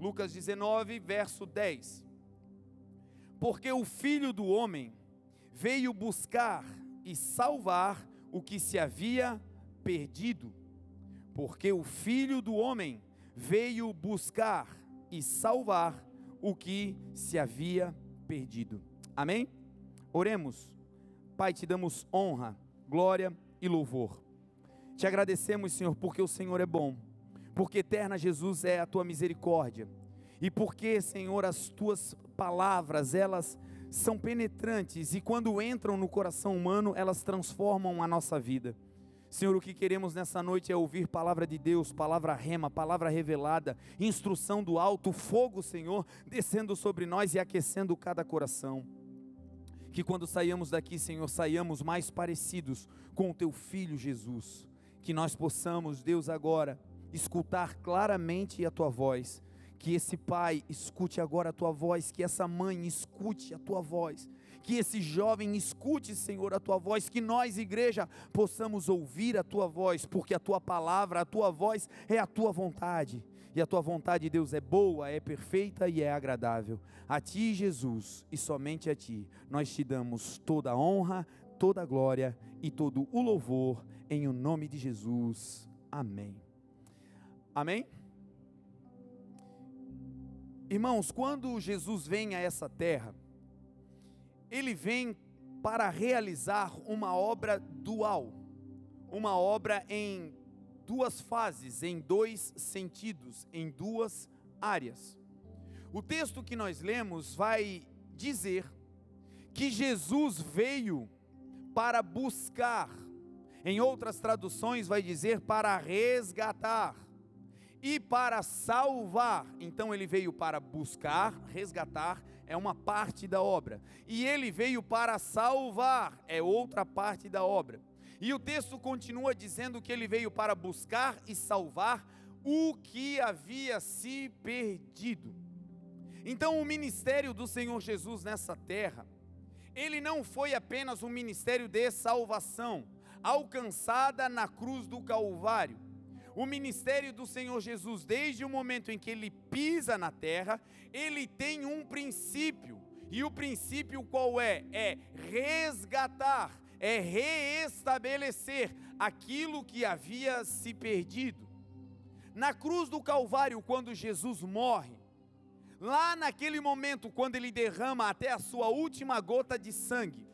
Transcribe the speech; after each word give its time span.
Lucas 0.00 0.32
19, 0.32 0.98
verso 0.98 1.44
10. 1.44 2.02
Porque 3.38 3.70
o 3.70 3.84
filho 3.84 4.32
do 4.32 4.46
homem 4.46 4.94
veio 5.52 5.92
buscar 5.92 6.64
e 7.04 7.14
salvar 7.14 8.08
o 8.32 8.40
que 8.40 8.58
se 8.58 8.78
havia 8.78 9.40
perdido. 9.84 10.52
Porque 11.34 11.70
o 11.70 11.82
filho 11.82 12.40
do 12.40 12.54
homem 12.54 13.02
veio 13.36 13.92
buscar 13.92 14.66
e 15.10 15.22
salvar 15.22 16.02
o 16.40 16.56
que 16.56 16.96
se 17.14 17.38
havia 17.38 17.94
perdido. 18.26 18.80
Amém? 19.14 19.48
Oremos. 20.12 20.72
Pai, 21.36 21.52
te 21.52 21.66
damos 21.66 22.06
honra, 22.12 22.56
glória 22.88 23.36
e 23.60 23.68
louvor. 23.68 24.22
Te 24.96 25.06
agradecemos, 25.06 25.72
Senhor, 25.72 25.94
porque 25.94 26.22
o 26.22 26.28
Senhor 26.28 26.60
é 26.60 26.66
bom, 26.66 26.96
porque 27.54 27.78
eterna 27.78 28.16
Jesus 28.16 28.64
é 28.64 28.80
a 28.80 28.86
tua 28.86 29.04
misericórdia, 29.04 29.88
e 30.40 30.50
porque, 30.50 31.00
Senhor, 31.00 31.44
as 31.44 31.68
tuas 31.68 32.16
palavras, 32.36 33.14
elas 33.14 33.58
são 33.90 34.16
penetrantes 34.16 35.14
e 35.14 35.20
quando 35.20 35.60
entram 35.60 35.96
no 35.96 36.08
coração 36.08 36.56
humano, 36.56 36.94
elas 36.96 37.22
transformam 37.22 38.02
a 38.02 38.08
nossa 38.08 38.38
vida. 38.38 38.76
Senhor, 39.28 39.54
o 39.54 39.60
que 39.60 39.74
queremos 39.74 40.14
nessa 40.14 40.42
noite 40.42 40.72
é 40.72 40.76
ouvir 40.76 41.06
palavra 41.06 41.46
de 41.46 41.58
Deus, 41.58 41.92
palavra 41.92 42.34
rema, 42.34 42.68
palavra 42.70 43.08
revelada, 43.08 43.76
instrução 43.98 44.62
do 44.62 44.78
alto, 44.78 45.12
fogo, 45.12 45.62
Senhor, 45.62 46.04
descendo 46.26 46.74
sobre 46.74 47.06
nós 47.06 47.34
e 47.34 47.38
aquecendo 47.38 47.96
cada 47.96 48.24
coração. 48.24 48.84
Que 49.92 50.02
quando 50.02 50.26
saiamos 50.26 50.70
daqui, 50.70 50.98
Senhor, 50.98 51.28
saiamos 51.28 51.82
mais 51.82 52.10
parecidos 52.10 52.88
com 53.14 53.30
o 53.30 53.34
teu 53.34 53.52
filho 53.52 53.96
Jesus. 53.96 54.66
Que 55.02 55.12
nós 55.12 55.36
possamos, 55.36 56.02
Deus, 56.02 56.28
agora 56.28 56.78
escutar 57.12 57.74
claramente 57.76 58.64
a 58.64 58.70
tua 58.70 58.88
voz. 58.88 59.42
Que 59.78 59.94
esse 59.94 60.16
pai 60.16 60.62
escute 60.68 61.20
agora 61.20 61.50
a 61.50 61.52
tua 61.52 61.72
voz, 61.72 62.10
que 62.10 62.22
essa 62.22 62.46
mãe 62.46 62.86
escute 62.86 63.54
a 63.54 63.58
tua 63.58 63.80
voz 63.80 64.28
que 64.62 64.74
esse 64.76 65.00
jovem 65.00 65.56
escute, 65.56 66.14
Senhor, 66.14 66.54
a 66.54 66.60
tua 66.60 66.78
voz, 66.78 67.08
que 67.08 67.20
nós, 67.20 67.58
igreja, 67.58 68.08
possamos 68.32 68.88
ouvir 68.88 69.36
a 69.36 69.42
tua 69.42 69.66
voz, 69.66 70.06
porque 70.06 70.34
a 70.34 70.38
tua 70.38 70.60
palavra, 70.60 71.20
a 71.20 71.24
tua 71.24 71.50
voz 71.50 71.88
é 72.08 72.18
a 72.18 72.26
tua 72.26 72.52
vontade. 72.52 73.24
E 73.54 73.60
a 73.60 73.66
tua 73.66 73.80
vontade, 73.80 74.30
Deus, 74.30 74.54
é 74.54 74.60
boa, 74.60 75.08
é 75.08 75.18
perfeita 75.18 75.88
e 75.88 76.02
é 76.02 76.12
agradável. 76.12 76.78
A 77.08 77.20
ti, 77.20 77.52
Jesus, 77.52 78.24
e 78.30 78.36
somente 78.36 78.88
a 78.88 78.94
ti, 78.94 79.26
nós 79.50 79.74
te 79.74 79.82
damos 79.82 80.38
toda 80.38 80.70
a 80.70 80.78
honra, 80.78 81.26
toda 81.58 81.82
a 81.82 81.86
glória 81.86 82.38
e 82.62 82.70
todo 82.70 83.08
o 83.10 83.20
louvor, 83.20 83.84
em 84.08 84.28
o 84.28 84.32
nome 84.32 84.68
de 84.68 84.78
Jesus. 84.78 85.68
Amém. 85.90 86.49
Amém? 87.54 87.86
Irmãos, 90.68 91.10
quando 91.10 91.58
Jesus 91.58 92.06
vem 92.06 92.34
a 92.36 92.38
essa 92.38 92.68
terra, 92.68 93.12
ele 94.48 94.72
vem 94.72 95.16
para 95.60 95.90
realizar 95.90 96.78
uma 96.88 97.14
obra 97.14 97.58
dual, 97.58 98.32
uma 99.10 99.36
obra 99.36 99.84
em 99.88 100.32
duas 100.86 101.20
fases, 101.20 101.82
em 101.82 102.00
dois 102.00 102.52
sentidos, 102.56 103.48
em 103.52 103.68
duas 103.68 104.28
áreas. 104.60 105.18
O 105.92 106.00
texto 106.00 106.44
que 106.44 106.54
nós 106.54 106.80
lemos 106.80 107.34
vai 107.34 107.84
dizer 108.16 108.64
que 109.52 109.70
Jesus 109.70 110.40
veio 110.40 111.10
para 111.74 112.00
buscar, 112.00 112.88
em 113.64 113.80
outras 113.80 114.20
traduções 114.20 114.86
vai 114.86 115.02
dizer 115.02 115.40
para 115.40 115.76
resgatar 115.76 116.94
e 117.82 117.98
para 117.98 118.42
salvar. 118.42 119.46
Então 119.58 119.94
ele 119.94 120.06
veio 120.06 120.32
para 120.32 120.60
buscar, 120.60 121.32
resgatar 121.48 122.22
é 122.50 122.56
uma 122.56 122.74
parte 122.74 123.28
da 123.28 123.40
obra. 123.40 123.80
E 124.08 124.26
ele 124.26 124.50
veio 124.50 124.82
para 124.82 125.20
salvar, 125.20 126.18
é 126.26 126.42
outra 126.42 126.84
parte 126.84 127.28
da 127.28 127.44
obra. 127.44 127.80
E 128.20 128.34
o 128.34 128.40
texto 128.40 128.76
continua 128.76 129.32
dizendo 129.32 129.80
que 129.80 129.92
ele 129.92 130.08
veio 130.08 130.32
para 130.32 130.52
buscar 130.52 131.16
e 131.28 131.34
salvar 131.34 132.04
o 132.42 132.74
que 132.74 133.20
havia 133.20 133.78
se 133.78 134.30
perdido. 134.42 135.32
Então, 136.24 136.60
o 136.60 136.64
ministério 136.64 137.32
do 137.32 137.46
Senhor 137.46 137.80
Jesus 137.80 138.24
nessa 138.24 138.56
terra, 138.56 139.06
ele 139.72 140.00
não 140.00 140.24
foi 140.24 140.52
apenas 140.52 141.04
um 141.04 141.08
ministério 141.08 141.68
de 141.68 141.88
salvação, 141.92 142.84
alcançada 143.22 144.28
na 144.28 144.48
cruz 144.48 144.88
do 144.88 145.00
Calvário 145.00 145.78
o 146.34 146.46
ministério 146.46 147.12
do 147.12 147.26
Senhor 147.26 147.60
Jesus, 147.60 148.04
desde 148.04 148.44
o 148.44 148.48
momento 148.48 148.90
em 148.90 148.98
que 148.98 149.10
ele 149.10 149.30
pisa 149.30 149.98
na 149.98 150.10
terra, 150.10 150.60
ele 150.92 151.26
tem 151.26 151.64
um 151.64 151.84
princípio. 151.84 152.80
E 153.10 153.24
o 153.24 153.30
princípio 153.30 154.02
qual 154.04 154.40
é? 154.40 154.64
É 154.72 154.96
resgatar, 155.14 156.58
é 156.78 156.98
reestabelecer 156.98 158.74
aquilo 158.98 159.64
que 159.64 159.84
havia 159.84 160.44
se 160.44 160.72
perdido. 160.72 161.48
Na 162.34 162.54
cruz 162.54 162.88
do 162.88 163.02
Calvário, 163.02 163.60
quando 163.60 163.94
Jesus 163.94 164.40
morre, 164.42 164.96
lá 165.80 166.14
naquele 166.14 166.60
momento, 166.60 167.10
quando 167.10 167.34
ele 167.34 167.50
derrama 167.50 168.08
até 168.08 168.30
a 168.30 168.38
sua 168.38 168.68
última 168.68 169.20
gota 169.20 169.58
de 169.58 169.72
sangue, 169.72 170.24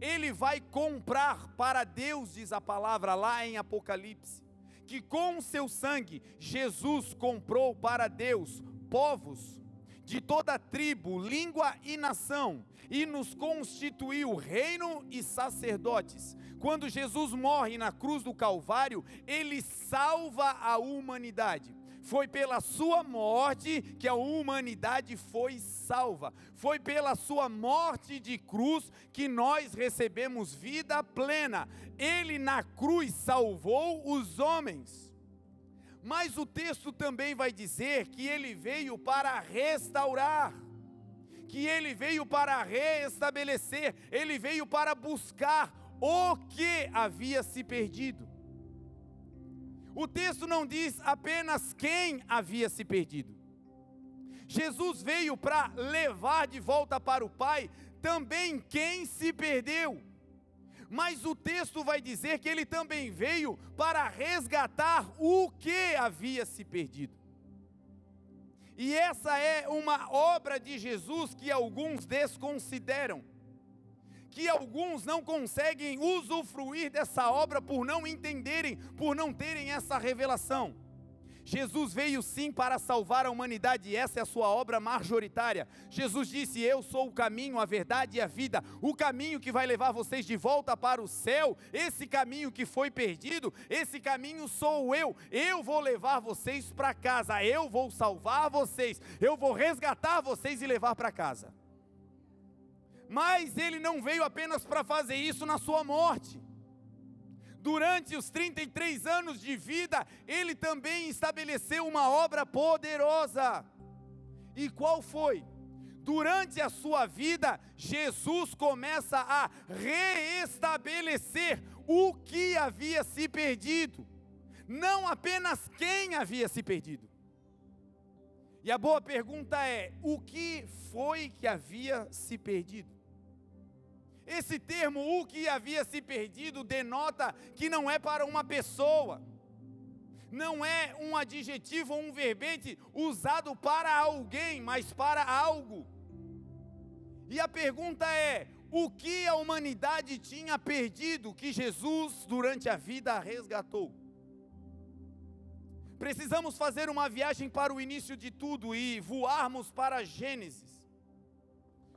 ele 0.00 0.32
vai 0.32 0.60
comprar 0.60 1.48
para 1.48 1.84
Deus, 1.84 2.34
diz 2.34 2.52
a 2.52 2.60
palavra 2.60 3.14
lá 3.14 3.46
em 3.46 3.56
Apocalipse 3.56 4.43
que 4.86 5.00
com 5.00 5.38
o 5.38 5.42
seu 5.42 5.68
sangue 5.68 6.22
Jesus 6.38 7.14
comprou 7.14 7.74
para 7.74 8.08
Deus 8.08 8.62
povos 8.90 9.60
de 10.04 10.20
toda 10.20 10.58
tribo, 10.58 11.18
língua 11.18 11.74
e 11.82 11.96
nação, 11.96 12.64
e 12.90 13.06
nos 13.06 13.34
constituiu 13.34 14.34
reino 14.34 15.04
e 15.10 15.22
sacerdotes. 15.22 16.36
Quando 16.60 16.88
Jesus 16.88 17.32
morre 17.32 17.78
na 17.78 17.90
cruz 17.90 18.22
do 18.22 18.34
Calvário, 18.34 19.04
ele 19.26 19.62
salva 19.62 20.50
a 20.60 20.78
humanidade. 20.78 21.74
Foi 22.04 22.28
pela 22.28 22.60
sua 22.60 23.02
morte 23.02 23.80
que 23.98 24.06
a 24.06 24.12
humanidade 24.12 25.16
foi 25.16 25.58
salva. 25.58 26.34
Foi 26.54 26.78
pela 26.78 27.14
sua 27.14 27.48
morte 27.48 28.20
de 28.20 28.36
cruz 28.36 28.92
que 29.10 29.26
nós 29.26 29.72
recebemos 29.72 30.54
vida 30.54 31.02
plena. 31.02 31.66
Ele 31.98 32.38
na 32.38 32.62
cruz 32.62 33.14
salvou 33.14 34.06
os 34.12 34.38
homens. 34.38 35.10
Mas 36.02 36.36
o 36.36 36.44
texto 36.44 36.92
também 36.92 37.34
vai 37.34 37.50
dizer 37.50 38.08
que 38.08 38.28
ele 38.28 38.54
veio 38.54 38.98
para 38.98 39.40
restaurar, 39.40 40.52
que 41.48 41.66
ele 41.66 41.94
veio 41.94 42.26
para 42.26 42.62
reestabelecer, 42.62 43.94
ele 44.12 44.38
veio 44.38 44.66
para 44.66 44.94
buscar 44.94 45.72
o 46.02 46.36
que 46.50 46.90
havia 46.92 47.42
se 47.42 47.64
perdido. 47.64 48.33
O 49.94 50.08
texto 50.08 50.46
não 50.46 50.66
diz 50.66 51.00
apenas 51.00 51.72
quem 51.72 52.22
havia 52.28 52.68
se 52.68 52.84
perdido. 52.84 53.34
Jesus 54.48 55.02
veio 55.02 55.36
para 55.36 55.68
levar 55.74 56.46
de 56.46 56.60
volta 56.60 57.00
para 57.00 57.24
o 57.24 57.30
Pai 57.30 57.70
também 58.02 58.60
quem 58.60 59.06
se 59.06 59.32
perdeu. 59.32 60.02
Mas 60.90 61.24
o 61.24 61.34
texto 61.34 61.82
vai 61.82 62.00
dizer 62.00 62.38
que 62.38 62.48
ele 62.48 62.66
também 62.66 63.10
veio 63.10 63.56
para 63.76 64.08
resgatar 64.08 65.10
o 65.18 65.50
que 65.50 65.94
havia 65.96 66.44
se 66.44 66.64
perdido. 66.64 67.14
E 68.76 68.94
essa 68.94 69.38
é 69.38 69.68
uma 69.68 70.10
obra 70.12 70.58
de 70.58 70.78
Jesus 70.78 71.34
que 71.34 71.50
alguns 71.50 72.04
desconsideram 72.04 73.24
que 74.34 74.48
alguns 74.48 75.04
não 75.04 75.22
conseguem 75.22 75.96
usufruir 76.00 76.90
dessa 76.90 77.30
obra 77.30 77.62
por 77.62 77.86
não 77.86 78.04
entenderem, 78.04 78.76
por 78.96 79.14
não 79.14 79.32
terem 79.32 79.70
essa 79.70 79.96
revelação. 79.96 80.74
Jesus 81.44 81.92
veio 81.92 82.20
sim 82.20 82.50
para 82.50 82.78
salvar 82.78 83.26
a 83.26 83.30
humanidade 83.30 83.88
e 83.88 83.94
essa 83.94 84.18
é 84.18 84.22
a 84.22 84.26
sua 84.26 84.48
obra 84.48 84.80
majoritária. 84.80 85.68
Jesus 85.88 86.26
disse: 86.26 86.60
Eu 86.60 86.82
sou 86.82 87.06
o 87.06 87.12
caminho, 87.12 87.60
a 87.60 87.64
verdade 87.64 88.16
e 88.16 88.20
a 88.20 88.26
vida. 88.26 88.64
O 88.80 88.92
caminho 88.92 89.38
que 89.38 89.52
vai 89.52 89.66
levar 89.66 89.92
vocês 89.92 90.26
de 90.26 90.36
volta 90.36 90.76
para 90.76 91.00
o 91.00 91.06
céu, 91.06 91.56
esse 91.72 92.04
caminho 92.04 92.50
que 92.50 92.66
foi 92.66 92.90
perdido, 92.90 93.54
esse 93.70 94.00
caminho 94.00 94.48
sou 94.48 94.96
eu. 94.96 95.14
Eu 95.30 95.62
vou 95.62 95.78
levar 95.78 96.18
vocês 96.18 96.72
para 96.72 96.92
casa, 96.92 97.44
eu 97.44 97.68
vou 97.68 97.88
salvar 97.88 98.50
vocês, 98.50 99.00
eu 99.20 99.36
vou 99.36 99.52
resgatar 99.52 100.22
vocês 100.22 100.60
e 100.60 100.66
levar 100.66 100.96
para 100.96 101.12
casa. 101.12 101.54
Mas 103.08 103.56
ele 103.56 103.78
não 103.78 104.02
veio 104.02 104.24
apenas 104.24 104.64
para 104.64 104.82
fazer 104.82 105.16
isso 105.16 105.44
na 105.44 105.58
sua 105.58 105.84
morte. 105.84 106.40
Durante 107.60 108.14
os 108.16 108.28
33 108.28 109.06
anos 109.06 109.40
de 109.40 109.56
vida, 109.56 110.06
ele 110.28 110.54
também 110.54 111.08
estabeleceu 111.08 111.86
uma 111.86 112.10
obra 112.10 112.44
poderosa. 112.44 113.64
E 114.54 114.68
qual 114.68 115.00
foi? 115.00 115.44
Durante 116.02 116.60
a 116.60 116.68
sua 116.68 117.06
vida, 117.06 117.58
Jesus 117.76 118.54
começa 118.54 119.18
a 119.18 119.50
reestabelecer 119.68 121.62
o 121.86 122.12
que 122.12 122.56
havia 122.56 123.02
se 123.02 123.26
perdido, 123.28 124.06
não 124.68 125.08
apenas 125.08 125.66
quem 125.78 126.14
havia 126.14 126.48
se 126.48 126.62
perdido. 126.62 127.08
E 128.64 128.72
a 128.72 128.78
boa 128.78 128.98
pergunta 128.98 129.58
é: 129.66 129.92
o 130.02 130.18
que 130.18 130.64
foi 130.90 131.28
que 131.28 131.46
havia 131.46 132.08
se 132.10 132.38
perdido? 132.38 132.88
Esse 134.26 134.58
termo, 134.58 135.20
o 135.20 135.26
que 135.26 135.46
havia 135.46 135.84
se 135.84 136.00
perdido, 136.00 136.64
denota 136.64 137.34
que 137.54 137.68
não 137.68 137.90
é 137.90 137.98
para 137.98 138.24
uma 138.24 138.42
pessoa, 138.42 139.20
não 140.32 140.64
é 140.64 140.96
um 140.98 141.14
adjetivo 141.14 141.92
ou 141.92 142.00
um 142.00 142.10
verbete 142.10 142.78
usado 142.94 143.54
para 143.54 143.94
alguém, 143.94 144.62
mas 144.62 144.94
para 144.94 145.22
algo. 145.22 145.86
E 147.28 147.38
a 147.38 147.46
pergunta 147.46 148.06
é: 148.06 148.48
o 148.70 148.90
que 148.90 149.26
a 149.26 149.34
humanidade 149.34 150.18
tinha 150.18 150.58
perdido 150.58 151.34
que 151.34 151.52
Jesus, 151.52 152.24
durante 152.24 152.70
a 152.70 152.76
vida, 152.76 153.18
resgatou? 153.18 153.92
Precisamos 155.98 156.58
fazer 156.58 156.90
uma 156.90 157.08
viagem 157.08 157.48
para 157.48 157.72
o 157.72 157.80
início 157.80 158.16
de 158.16 158.30
tudo 158.30 158.74
e 158.74 159.00
voarmos 159.00 159.70
para 159.70 160.04
Gênesis. 160.04 160.82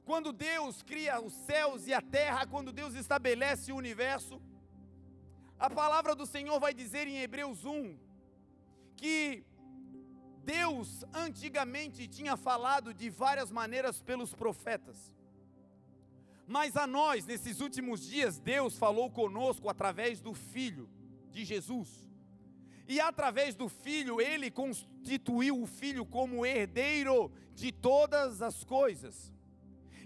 Quando 0.06 0.32
Deus 0.32 0.82
cria 0.84 1.20
os 1.20 1.34
céus 1.34 1.86
e 1.88 1.94
a 1.94 2.02
terra, 2.02 2.46
quando 2.48 2.72
Deus 2.72 2.94
estabelece 2.96 3.72
o 3.72 3.76
universo, 3.76 4.42
a 5.60 5.70
palavra 5.70 6.16
do 6.16 6.26
Senhor 6.26 6.60
vai 6.60 6.74
dizer 6.74 7.08
em 7.08 7.18
Hebreus 7.18 7.66
1 7.66 7.98
que 8.96 9.44
Deus 10.44 11.04
antigamente 11.14 12.08
tinha 12.08 12.38
falado 12.38 12.94
de 12.94 13.10
várias 13.10 13.52
maneiras 13.52 14.02
pelos 14.02 14.34
profetas. 14.34 15.14
Mas 16.48 16.78
a 16.78 16.88
nós, 16.88 17.26
nesses 17.26 17.60
últimos 17.60 18.08
dias, 18.08 18.40
Deus 18.40 18.78
falou 18.78 19.12
conosco 19.12 19.68
através 19.70 20.22
do 20.22 20.34
Filho 20.34 20.90
de 21.32 21.44
Jesus. 21.44 22.07
E 22.88 23.00
através 23.02 23.54
do 23.54 23.68
Filho, 23.68 24.22
ele 24.22 24.50
constituiu 24.50 25.62
o 25.62 25.68
Filho 25.68 26.06
como 26.06 26.46
herdeiro 26.46 27.32
de 27.54 27.72
todas 27.72 28.42
as 28.42 28.64
coisas. 28.64 29.34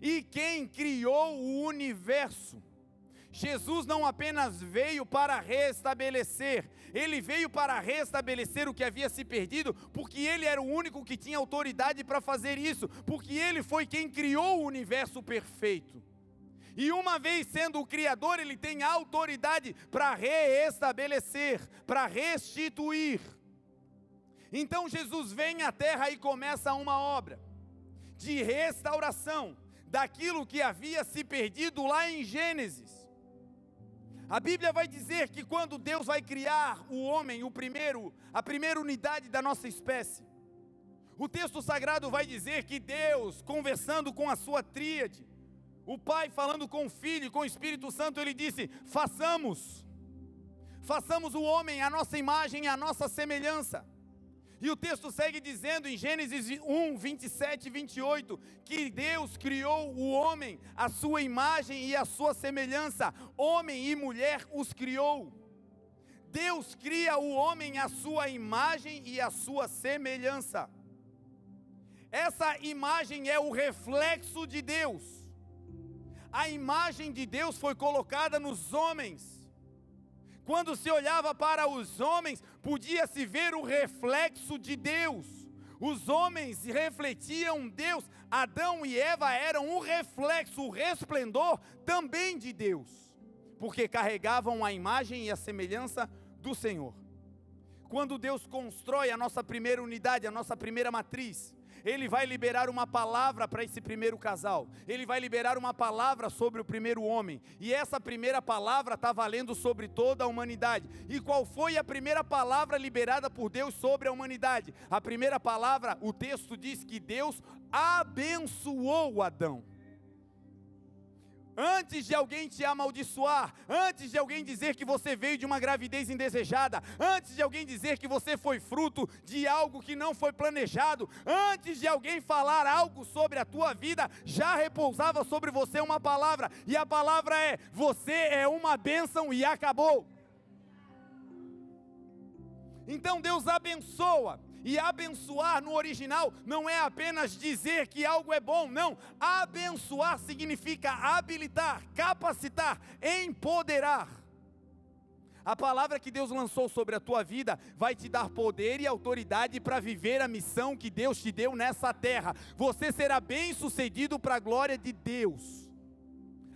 E 0.01 0.23
quem 0.23 0.67
criou 0.67 1.37
o 1.37 1.63
universo. 1.65 2.61
Jesus 3.31 3.85
não 3.85 4.05
apenas 4.05 4.61
veio 4.61 5.05
para 5.05 5.39
restabelecer, 5.39 6.69
ele 6.93 7.21
veio 7.21 7.49
para 7.49 7.79
restabelecer 7.79 8.67
o 8.67 8.73
que 8.73 8.83
havia 8.83 9.07
se 9.07 9.23
perdido, 9.23 9.73
porque 9.93 10.19
ele 10.19 10.45
era 10.45 10.61
o 10.61 10.69
único 10.69 11.05
que 11.05 11.15
tinha 11.15 11.37
autoridade 11.37 12.03
para 12.03 12.19
fazer 12.19 12.57
isso, 12.57 12.89
porque 13.05 13.33
ele 13.33 13.63
foi 13.63 13.85
quem 13.85 14.09
criou 14.09 14.59
o 14.59 14.65
universo 14.65 15.23
perfeito. 15.23 16.03
E 16.75 16.91
uma 16.91 17.19
vez 17.19 17.47
sendo 17.47 17.79
o 17.79 17.85
Criador, 17.85 18.39
ele 18.39 18.56
tem 18.56 18.83
autoridade 18.83 19.73
para 19.89 20.15
reestabelecer, 20.15 21.59
para 21.85 22.06
restituir. 22.07 23.19
Então 24.51 24.88
Jesus 24.88 25.31
vem 25.31 25.62
à 25.63 25.71
terra 25.71 26.09
e 26.09 26.18
começa 26.18 26.73
uma 26.73 27.00
obra 27.00 27.39
de 28.18 28.44
restauração 28.44 29.57
daquilo 29.88 30.45
que 30.45 30.62
havia 30.62 31.03
se 31.03 31.23
perdido 31.23 31.85
lá 31.85 32.09
em 32.09 32.23
Gênesis. 32.23 33.01
A 34.29 34.39
Bíblia 34.39 34.71
vai 34.71 34.88
dizer 34.88 35.27
que 35.27 35.44
quando 35.44 35.77
Deus 35.77 36.06
vai 36.06 36.21
criar 36.21 36.85
o 36.89 37.03
homem, 37.03 37.44
o 37.44 37.51
primeiro, 37.51 38.13
a 38.33 38.41
primeira 38.41 38.79
unidade 38.79 39.27
da 39.27 39.41
nossa 39.41 39.67
espécie, 39.67 40.24
o 41.17 41.27
texto 41.27 41.62
sagrado 41.62 42.09
vai 42.09 42.25
dizer 42.25 42.63
que 42.63 42.79
Deus, 42.79 43.41
conversando 43.41 44.13
com 44.13 44.29
a 44.29 44.38
sua 44.38 44.63
tríade, 44.63 45.27
o 45.85 45.97
Pai 45.97 46.29
falando 46.29 46.67
com 46.67 46.85
o 46.85 46.89
Filho 46.89 47.31
com 47.31 47.39
o 47.39 47.45
Espírito 47.45 47.91
Santo, 47.91 48.19
ele 48.19 48.33
disse: 48.33 48.69
façamos, 48.85 49.85
façamos 50.81 51.33
o 51.33 51.41
homem 51.41 51.81
a 51.81 51.89
nossa 51.89 52.17
imagem 52.17 52.65
e 52.65 52.67
a 52.67 52.77
nossa 52.77 53.07
semelhança. 53.07 53.85
E 54.61 54.69
o 54.69 54.75
texto 54.75 55.11
segue 55.11 55.41
dizendo 55.41 55.87
em 55.87 55.97
Gênesis 55.97 56.59
1, 56.63 56.95
27 56.95 57.65
e 57.65 57.69
28, 57.71 58.39
que 58.63 58.91
Deus 58.91 59.35
criou 59.35 59.91
o 59.95 60.11
homem, 60.11 60.59
a 60.75 60.87
sua 60.87 61.23
imagem 61.23 61.85
e 61.85 61.95
a 61.95 62.05
sua 62.05 62.35
semelhança, 62.35 63.11
homem 63.35 63.87
e 63.87 63.95
mulher 63.95 64.45
os 64.53 64.71
criou. 64.71 65.33
Deus 66.29 66.75
cria 66.75 67.17
o 67.17 67.31
homem 67.31 67.79
a 67.79 67.89
sua 67.89 68.29
imagem 68.29 69.01
e 69.03 69.19
a 69.19 69.31
sua 69.31 69.67
semelhança. 69.67 70.69
Essa 72.11 72.55
imagem 72.59 73.29
é 73.29 73.39
o 73.39 73.51
reflexo 73.51 74.45
de 74.45 74.61
Deus 74.61 75.20
a 76.31 76.49
imagem 76.49 77.11
de 77.11 77.25
Deus 77.25 77.57
foi 77.57 77.75
colocada 77.75 78.39
nos 78.39 78.73
homens. 78.73 79.41
Quando 80.45 80.75
se 80.75 80.89
olhava 80.89 81.35
para 81.35 81.67
os 81.67 81.99
homens, 81.99 82.43
podia-se 82.61 83.25
ver 83.25 83.53
o 83.53 83.61
reflexo 83.61 84.57
de 84.57 84.75
Deus. 84.75 85.25
Os 85.79 86.09
homens 86.09 86.63
refletiam 86.65 87.67
Deus. 87.67 88.09
Adão 88.29 88.85
e 88.85 88.97
Eva 88.97 89.33
eram 89.33 89.67
um 89.67 89.79
reflexo, 89.79 90.61
o 90.61 90.69
resplendor 90.69 91.59
também 91.85 92.37
de 92.37 92.53
Deus, 92.53 92.87
porque 93.59 93.87
carregavam 93.87 94.63
a 94.63 94.71
imagem 94.71 95.25
e 95.25 95.31
a 95.31 95.35
semelhança 95.35 96.09
do 96.39 96.55
Senhor. 96.55 96.93
Quando 97.89 98.17
Deus 98.17 98.47
constrói 98.47 99.11
a 99.11 99.17
nossa 99.17 99.43
primeira 99.43 99.83
unidade, 99.83 100.25
a 100.25 100.31
nossa 100.31 100.55
primeira 100.55 100.89
matriz, 100.89 101.53
ele 101.85 102.07
vai 102.07 102.25
liberar 102.25 102.69
uma 102.69 102.85
palavra 102.85 103.47
para 103.47 103.63
esse 103.63 103.81
primeiro 103.81 104.17
casal, 104.17 104.67
ele 104.87 105.05
vai 105.05 105.19
liberar 105.19 105.57
uma 105.57 105.73
palavra 105.73 106.29
sobre 106.29 106.61
o 106.61 106.65
primeiro 106.65 107.03
homem, 107.03 107.41
e 107.59 107.73
essa 107.73 107.99
primeira 107.99 108.41
palavra 108.41 108.95
está 108.95 109.11
valendo 109.11 109.55
sobre 109.55 109.87
toda 109.87 110.23
a 110.23 110.27
humanidade. 110.27 110.87
E 111.09 111.19
qual 111.19 111.45
foi 111.45 111.77
a 111.77 111.83
primeira 111.83 112.23
palavra 112.23 112.77
liberada 112.77 113.29
por 113.29 113.49
Deus 113.49 113.73
sobre 113.73 114.07
a 114.07 114.11
humanidade? 114.11 114.73
A 114.89 114.99
primeira 115.01 115.39
palavra, 115.39 115.97
o 116.01 116.13
texto 116.13 116.55
diz 116.57 116.83
que 116.83 116.99
Deus 116.99 117.41
abençoou 117.71 119.21
Adão. 119.21 119.70
Antes 121.56 122.06
de 122.06 122.15
alguém 122.15 122.48
te 122.48 122.63
amaldiçoar, 122.63 123.53
antes 123.68 124.09
de 124.09 124.18
alguém 124.18 124.44
dizer 124.44 124.75
que 124.75 124.86
você 124.86 125.15
veio 125.15 125.38
de 125.38 125.45
uma 125.45 125.59
gravidez 125.59 126.09
indesejada, 126.09 126.81
antes 127.00 127.36
de 127.36 127.42
alguém 127.42 127.65
dizer 127.65 127.98
que 127.98 128.07
você 128.07 128.38
foi 128.38 128.59
fruto 128.59 129.07
de 129.25 129.45
algo 129.48 129.81
que 129.81 129.95
não 129.95 130.13
foi 130.13 130.31
planejado, 130.31 131.09
antes 131.25 131.80
de 131.80 131.88
alguém 131.88 132.21
falar 132.21 132.65
algo 132.65 133.03
sobre 133.03 133.38
a 133.38 133.45
tua 133.45 133.74
vida, 133.74 134.09
já 134.24 134.56
repousava 134.56 135.24
sobre 135.24 135.51
você 135.51 135.81
uma 135.81 136.00
palavra, 136.00 136.50
e 136.65 136.77
a 136.77 136.86
palavra 136.86 137.38
é: 137.38 137.57
você 137.74 138.13
é 138.13 138.48
uma 138.48 138.77
bênção 138.77 139.33
e 139.33 139.44
acabou. 139.44 140.07
Então 142.88 143.21
Deus 143.21 143.48
abençoa, 143.48 144.39
e 144.63 144.77
abençoar 144.77 145.63
no 145.63 145.73
original 145.73 146.33
não 146.45 146.69
é 146.69 146.79
apenas 146.79 147.37
dizer 147.37 147.87
que 147.87 148.05
algo 148.05 148.31
é 148.33 148.39
bom, 148.39 148.69
não. 148.69 148.97
Abençoar 149.19 150.19
significa 150.19 150.91
habilitar, 150.91 151.83
capacitar, 151.95 152.79
empoderar. 153.01 154.21
A 155.43 155.55
palavra 155.55 156.00
que 156.00 156.12
Deus 156.12 156.29
lançou 156.29 156.69
sobre 156.69 156.95
a 156.95 157.00
tua 157.00 157.24
vida 157.24 157.59
vai 157.75 157.95
te 157.95 158.07
dar 158.07 158.29
poder 158.29 158.79
e 158.79 158.86
autoridade 158.86 159.59
para 159.59 159.79
viver 159.79 160.21
a 160.21 160.27
missão 160.27 160.77
que 160.77 160.89
Deus 160.89 161.19
te 161.19 161.31
deu 161.31 161.55
nessa 161.55 161.93
terra. 161.93 162.36
Você 162.55 162.91
será 162.91 163.19
bem 163.19 163.53
sucedido 163.53 164.19
para 164.19 164.36
a 164.36 164.39
glória 164.39 164.77
de 164.77 164.93
Deus. 164.93 165.67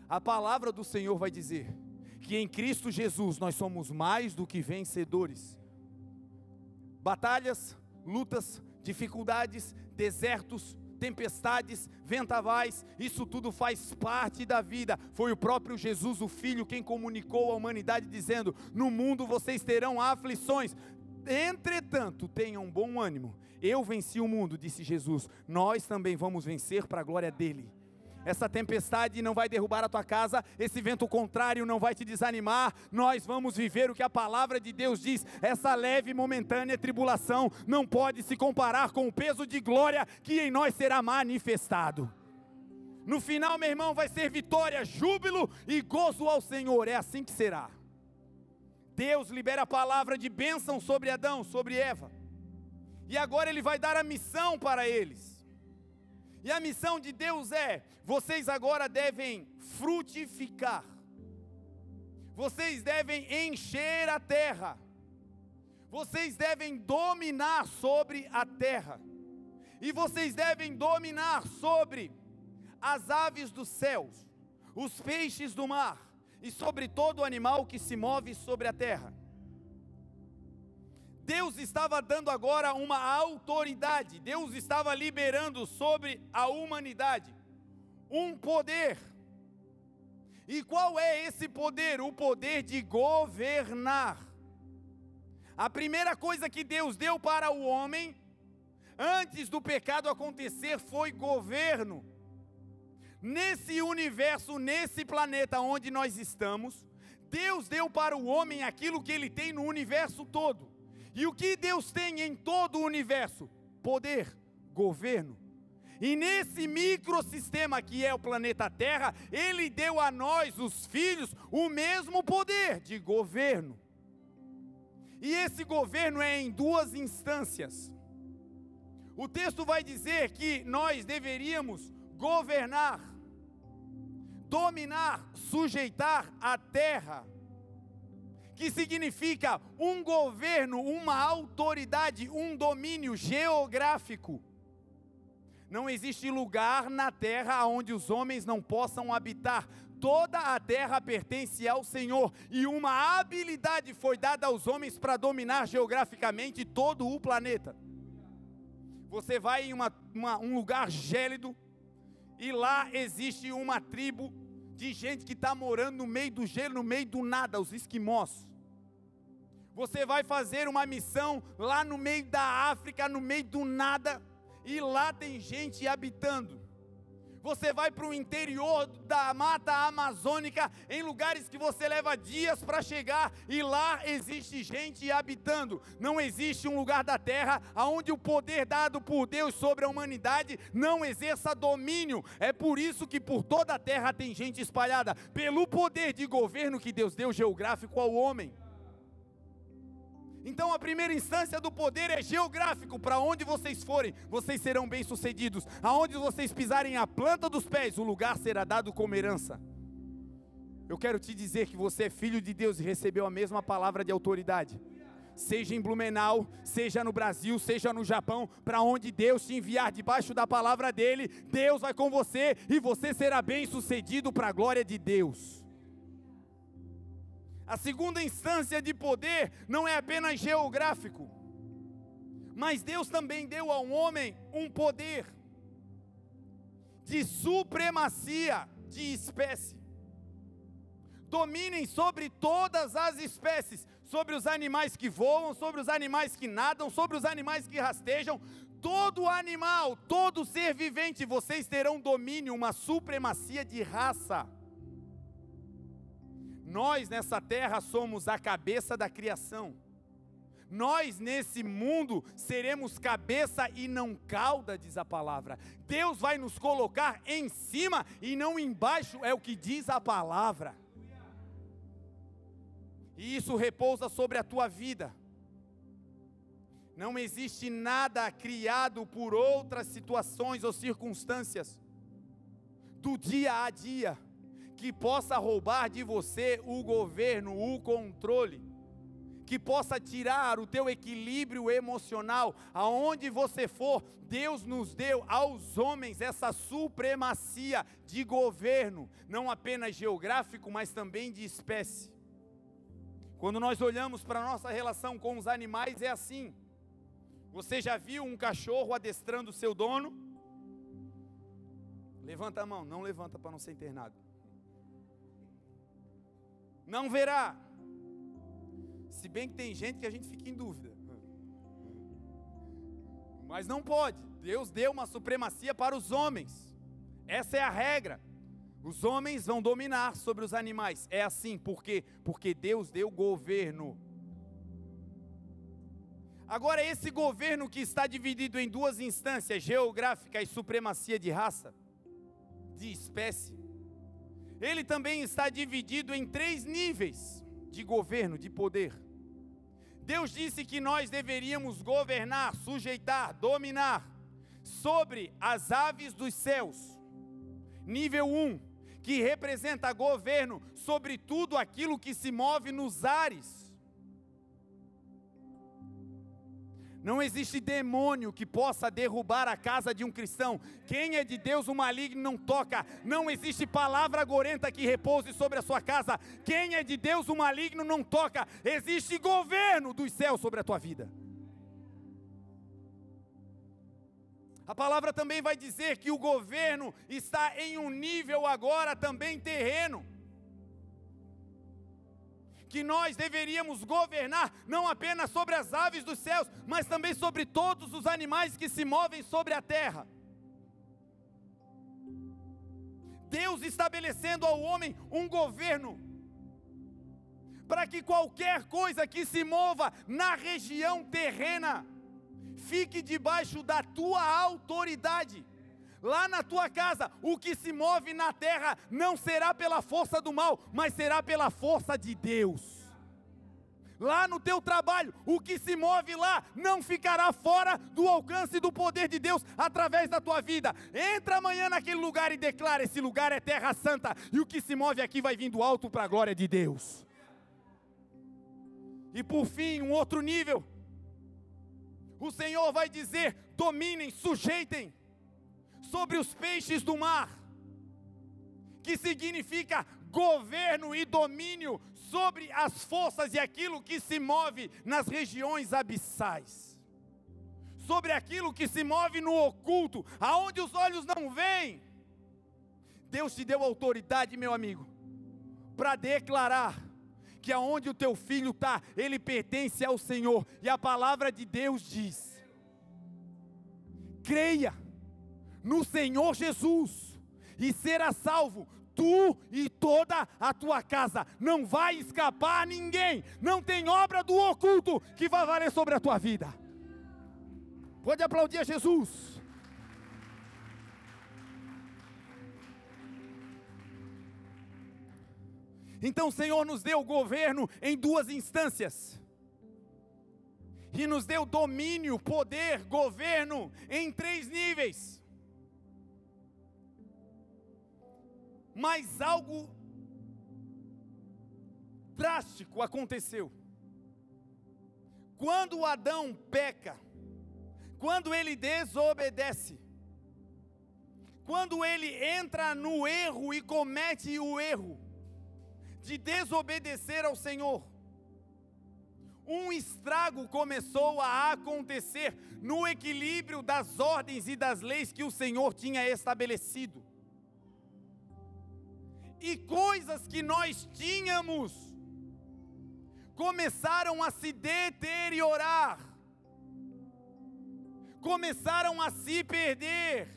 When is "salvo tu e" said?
478.12-479.68